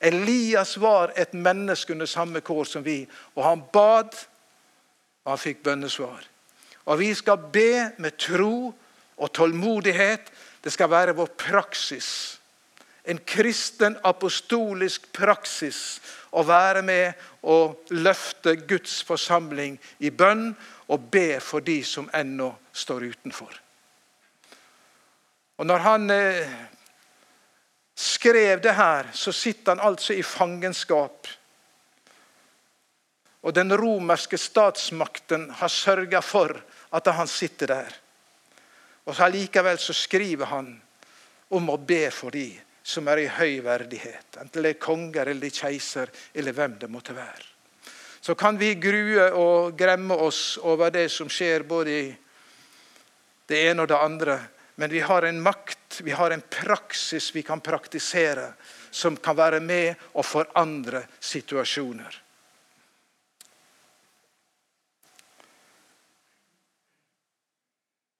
Elias 0.00 0.76
var 0.78 1.12
et 1.16 1.34
menneske 1.34 1.92
under 1.92 2.06
samme 2.06 2.40
kår 2.40 2.64
som 2.64 2.84
vi, 2.84 3.02
og 3.34 3.44
han 3.44 3.62
bad, 3.72 4.18
og 5.24 5.32
han 5.34 5.42
fikk 5.42 5.62
bønnesvar. 5.66 6.26
Og 6.88 6.98
vi 6.98 7.12
skal 7.14 7.40
be 7.52 7.90
med 8.00 8.16
tro 8.16 8.72
og 9.18 9.32
tålmodighet. 9.36 10.30
Det 10.64 10.72
skal 10.72 10.90
være 10.90 11.16
vår 11.16 11.34
praksis. 11.36 12.38
En 13.04 13.20
kristen 13.24 13.96
apostolisk 14.04 15.08
praksis 15.12 16.00
å 16.36 16.42
være 16.44 16.82
med 16.84 17.20
og 17.48 17.92
løfte 17.96 18.56
Guds 18.68 19.00
forsamling 19.04 19.78
i 20.04 20.10
bønn 20.10 20.50
og 20.88 21.08
be 21.12 21.38
for 21.44 21.64
de 21.64 21.80
som 21.84 22.08
ennå 22.16 22.50
står 22.72 23.08
utenfor. 23.12 23.52
Og 25.58 25.66
når 25.66 25.84
han 25.84 26.10
eh, 26.14 26.52
skrev 27.98 28.60
det 28.62 28.76
her, 28.78 29.08
så 29.12 29.32
sitter 29.32 29.74
han 29.74 29.86
altså 29.88 30.14
i 30.14 30.22
fangenskap. 30.22 31.26
Og 33.42 33.54
den 33.54 33.72
romerske 33.74 34.38
statsmakten 34.38 35.48
har 35.58 35.72
sørga 35.72 36.22
for 36.22 36.60
at 36.90 37.10
han 37.14 37.28
sitter 37.28 37.66
der. 37.74 37.96
Og 39.08 39.16
så 39.16 39.24
Allikevel 39.24 39.78
så 39.80 39.94
skriver 39.96 40.50
han 40.52 40.72
om 41.56 41.70
å 41.72 41.78
be 41.80 42.08
for 42.12 42.34
de 42.34 42.50
som 42.88 43.08
er 43.08 43.24
i 43.24 43.30
høy 43.32 43.60
verdighet. 43.64 44.36
Enten 44.40 44.64
det 44.64 44.74
er 44.74 44.80
konger 44.80 45.32
eller 45.32 45.52
keiser 45.52 46.12
eller 46.32 46.56
hvem 46.56 46.76
det 46.80 46.90
måtte 46.92 47.16
være. 47.16 47.46
Så 48.20 48.34
kan 48.34 48.58
vi 48.60 48.74
grue 48.80 49.30
og 49.36 49.76
gremme 49.78 50.16
oss 50.16 50.58
over 50.60 50.92
det 50.92 51.06
som 51.12 51.30
skjer 51.32 51.64
både 51.68 51.90
i 51.90 52.06
det 53.48 53.60
ene 53.70 53.84
og 53.84 53.88
det 53.88 54.00
andre. 54.00 54.38
Men 54.80 54.92
vi 54.92 55.00
har 55.00 55.24
en 55.24 55.40
makt, 55.42 56.00
vi 56.04 56.12
har 56.12 56.30
en 56.30 56.44
praksis 56.50 57.30
vi 57.34 57.42
kan 57.42 57.60
praktisere, 57.64 58.52
som 58.90 59.16
kan 59.16 59.36
være 59.36 59.60
med 59.60 59.94
og 60.12 60.26
forandre 60.26 61.02
situasjoner. 61.20 62.20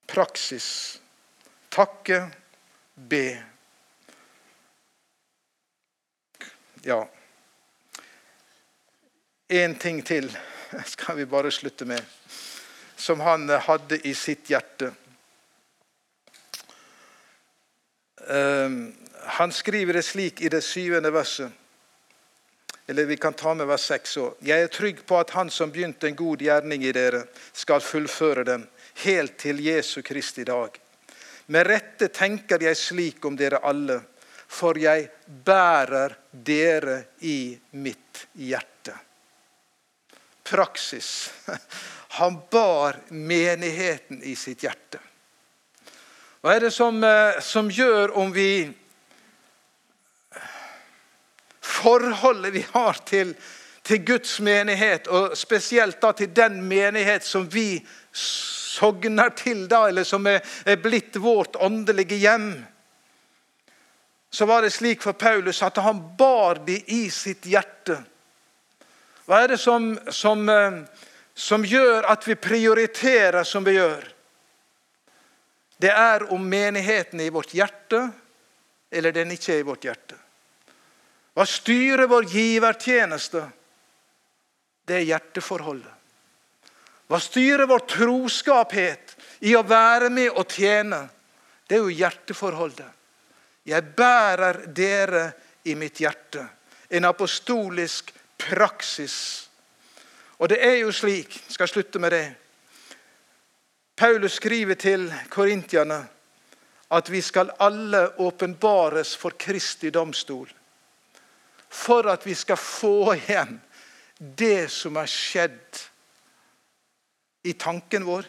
Praksis. 0.09 1.01
Takke, 1.69 2.31
be. 2.95 3.43
Ja. 6.83 7.03
Én 9.49 9.79
ting 9.79 10.01
til 10.07 10.31
skal 10.95 11.17
vi 11.17 11.27
bare 11.29 11.53
slutte 11.53 11.85
med, 11.85 12.01
som 12.97 13.21
han 13.21 13.49
hadde 13.49 14.01
i 14.09 14.15
sitt 14.15 14.49
hjerte. 14.49 14.95
Ehm, 18.29 18.97
han 19.25 19.53
skriver 19.53 19.93
det 19.93 20.03
slik 20.09 20.41
i 20.41 20.49
det 20.49 20.65
syvende 20.65 21.13
verset. 21.13 21.53
Eller 22.89 23.05
vi 23.05 23.17
kan 23.17 23.37
ta 23.37 23.53
med 23.55 23.69
vers 23.69 23.85
seks 23.85 24.17
òg. 24.17 24.37
Jeg 24.41 24.65
er 24.65 24.73
trygg 24.73 25.05
på 25.07 25.19
at 25.21 25.31
Han 25.37 25.51
som 25.53 25.73
begynte 25.73 26.09
en 26.09 26.17
god 26.17 26.41
gjerning 26.41 26.85
i 26.85 26.93
dere, 26.93 27.27
skal 27.53 27.85
fullføre 27.85 28.45
den 28.49 28.65
helt 29.05 29.37
til 29.39 29.61
Jesu 29.65 30.03
Kristi 30.03 30.45
dag. 30.45 30.79
Med 31.47 31.67
rette 31.67 32.09
tenker 32.13 32.63
jeg 32.63 32.77
slik 32.77 33.25
om 33.25 33.37
dere 33.37 33.63
alle, 33.65 34.01
for 34.49 34.79
jeg 34.81 35.09
bærer 35.27 36.17
dere 36.33 36.99
i 37.25 37.57
mitt 37.81 38.27
hjerte. 38.33 38.97
Praksis. 40.49 41.31
Han 42.19 42.41
bar 42.51 42.97
menigheten 43.09 44.23
i 44.23 44.35
sitt 44.37 44.65
hjerte. 44.65 45.01
Hva 46.41 46.55
er 46.55 46.67
det 46.67 46.73
som, 46.73 47.03
eh, 47.05 47.41
som 47.41 47.71
gjør 47.71 48.17
om 48.17 48.33
vi 48.33 48.75
Forholdet 51.79 52.53
vi 52.53 52.65
har 52.73 52.97
til, 53.07 53.35
til, 53.87 54.01
Guds 54.05 54.41
menighet, 54.41 55.07
og 55.07 55.37
spesielt 55.39 56.01
da 56.03 56.11
til 56.17 56.33
den 56.35 56.57
menighet 56.67 57.23
som 57.23 57.45
vi 57.53 57.77
sogner 58.79 59.33
til, 59.37 59.67
da, 59.71 59.87
eller 59.89 60.07
som 60.07 60.27
er, 60.31 60.43
er 60.65 60.79
blitt 60.83 61.17
vårt 61.21 61.57
åndelige 61.57 62.19
hjem. 62.23 62.53
Så 64.31 64.47
var 64.47 64.63
det 64.63 64.71
slik 64.71 65.03
for 65.03 65.17
Paulus 65.19 65.63
at 65.63 65.81
han 65.83 66.01
bar 66.19 66.61
de 66.67 66.79
i 66.87 67.09
sitt 67.11 67.49
hjerte. 67.49 67.99
Hva 69.29 69.43
er 69.45 69.55
det 69.55 69.61
som, 69.61 69.91
som, 70.13 70.47
eh, 70.49 70.79
som 71.35 71.65
gjør 71.65 72.07
at 72.13 72.29
vi 72.29 72.37
prioriterer 72.37 73.45
som 73.45 73.65
vi 73.65 73.77
gjør? 73.77 74.07
Det 75.79 75.91
er 75.93 76.25
om 76.33 76.43
menigheten 76.49 77.21
er 77.21 77.29
i 77.29 77.35
vårt 77.35 77.53
hjerte, 77.55 78.09
eller 78.91 79.13
den 79.15 79.31
ikke 79.35 79.55
er 79.55 79.61
i 79.63 79.69
vårt 79.69 79.85
hjerte. 79.87 80.17
Hva 81.37 81.45
styrer 81.47 82.09
vår 82.11 82.27
givertjeneste? 82.33 83.45
Det 84.89 84.97
er 84.97 85.07
hjerteforholdet. 85.07 85.98
Hva 87.09 87.21
styrer 87.21 87.69
vår 87.69 87.87
troskaphet 87.89 89.17
i 89.49 89.55
å 89.57 89.65
være 89.65 90.11
med 90.13 90.35
og 90.37 90.51
tjene? 90.53 91.07
Det 91.69 91.79
er 91.79 91.85
jo 91.85 91.97
hjerteforholdet. 92.01 92.89
Jeg 93.69 93.85
bærer 93.97 94.63
dere 94.73 95.25
i 95.69 95.75
mitt 95.77 96.01
hjerte. 96.01 96.45
En 96.89 97.09
apostolisk 97.09 98.13
praksis. 98.41 99.49
Og 100.39 100.49
det 100.53 100.61
er 100.65 100.79
jo 100.83 100.93
slik, 100.95 101.33
skal 101.49 101.67
jeg 101.67 101.75
slutte 101.77 102.01
med 102.01 102.15
det 102.15 102.27
Paulus 103.99 104.37
skriver 104.39 104.79
til 104.79 105.09
korintierne 105.27 105.99
at 106.95 107.09
vi 107.11 107.19
skal 107.23 107.51
alle 107.59 108.05
åpenbares 108.23 109.17
for 109.19 109.35
Kristi 109.35 109.91
domstol. 109.91 110.47
For 111.69 112.07
at 112.07 112.23
vi 112.27 112.37
skal 112.39 112.57
få 112.63 113.17
igjen 113.17 113.59
det 114.19 114.71
som 114.71 114.97
er 115.03 115.11
skjedd 115.11 115.83
i 117.43 117.53
tanken 117.53 118.05
vår, 118.05 118.27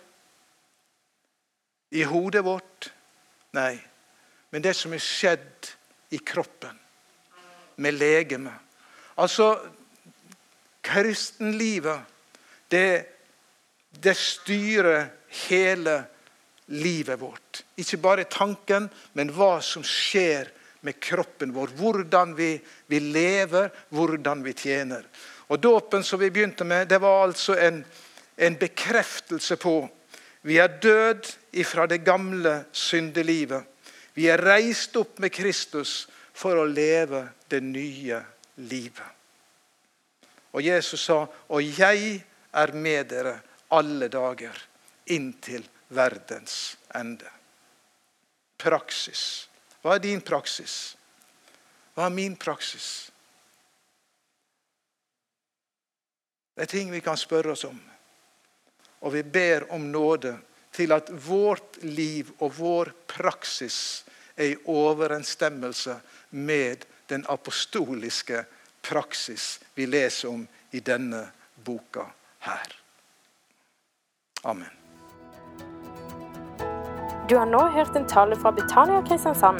i 1.89 2.04
hodet 2.04 2.43
vårt. 2.45 2.91
Nei, 3.58 3.74
men 4.54 4.62
det 4.62 4.76
som 4.78 4.93
er 4.93 5.02
skjedd 5.04 5.72
i 6.13 6.19
kroppen, 6.22 6.78
med 7.80 7.95
legemet. 7.95 8.54
Altså, 9.19 9.54
kristenlivet, 10.86 12.00
det, 12.67 13.06
det 13.91 14.15
styrer 14.17 15.08
hele 15.48 15.95
livet 16.69 17.19
vårt. 17.22 17.63
Ikke 17.80 18.02
bare 18.02 18.28
tanken, 18.30 18.89
men 19.13 19.32
hva 19.34 19.58
som 19.63 19.86
skjer 19.86 20.52
med 20.86 21.00
kroppen 21.04 21.54
vår. 21.56 21.74
Hvordan 21.80 22.36
vi, 22.38 22.54
vi 22.88 23.00
lever, 23.00 23.72
hvordan 23.89 24.43
vi 24.45 24.54
tjener. 24.54 25.06
Og 25.50 25.60
Dåpen 25.60 26.04
som 26.06 26.22
vi 26.22 26.30
begynte 26.32 26.63
med, 26.63 26.88
det 26.88 27.02
var 27.02 27.24
altså 27.24 27.58
en, 27.58 27.82
en 28.39 28.56
bekreftelse 28.60 29.58
på 29.60 29.89
vi 30.41 30.58
er 30.58 30.80
død 30.80 31.28
ifra 31.52 31.88
det 31.88 31.97
gamle 32.08 32.65
syndelivet. 32.71 33.63
Vi 34.13 34.30
er 34.32 34.39
reist 34.39 34.95
opp 34.95 35.19
med 35.19 35.34
Kristus 35.36 36.08
for 36.34 36.56
å 36.60 36.67
leve 36.67 37.25
det 37.52 37.60
nye 37.63 38.21
livet. 38.63 39.17
Og 40.52 40.63
Jesus 40.63 41.02
sa, 41.02 41.28
'Og 41.49 41.80
jeg 41.80 42.23
er 42.54 42.71
med 42.71 43.08
dere 43.10 43.41
alle 43.71 44.08
dager' 44.08 44.65
inntil 45.06 45.67
verdens 45.88 46.78
ende. 46.95 47.30
Praksis. 48.58 49.47
Hva 49.82 49.95
er 49.95 49.99
din 49.99 50.21
praksis? 50.21 50.95
Hva 51.95 52.06
er 52.06 52.10
min 52.10 52.36
praksis? 52.36 53.12
Det 56.56 56.62
er 56.62 56.65
ting 56.65 56.91
vi 56.91 56.99
kan 56.99 57.17
spørre 57.17 57.52
oss 57.52 57.63
om. 57.63 57.80
Og 59.00 59.14
vi 59.14 59.24
ber 59.24 59.68
om 59.74 59.92
nåde 59.92 60.38
til 60.76 60.92
at 60.92 61.10
vårt 61.28 61.80
liv 61.84 62.32
og 62.40 62.54
vår 62.60 62.92
praksis 63.08 64.06
er 64.36 64.54
i 64.54 64.58
overensstemmelse 64.66 65.96
med 66.30 66.86
den 67.10 67.26
apostoliske 67.30 68.44
praksis 68.82 69.60
vi 69.76 69.86
leser 69.86 70.30
om 70.30 70.48
i 70.72 70.80
denne 70.80 71.26
boka 71.66 72.06
her. 72.46 72.76
Amen. 74.44 74.72
Du 77.30 77.36
har 77.38 77.46
nå 77.46 77.60
hørt 77.76 77.96
en 77.96 78.08
tale 78.08 78.36
fra 78.36 78.52
Betania 78.52 79.02
Kristiansand. 79.08 79.60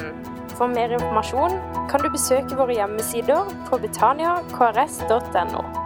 For 0.58 0.68
mer 0.68 0.92
informasjon 0.96 1.60
kan 1.92 2.02
du 2.04 2.10
besøke 2.10 2.58
våre 2.58 2.74
hjemmesider 2.80 3.52
på 3.70 3.78
betaniakrs.no. 3.84 5.79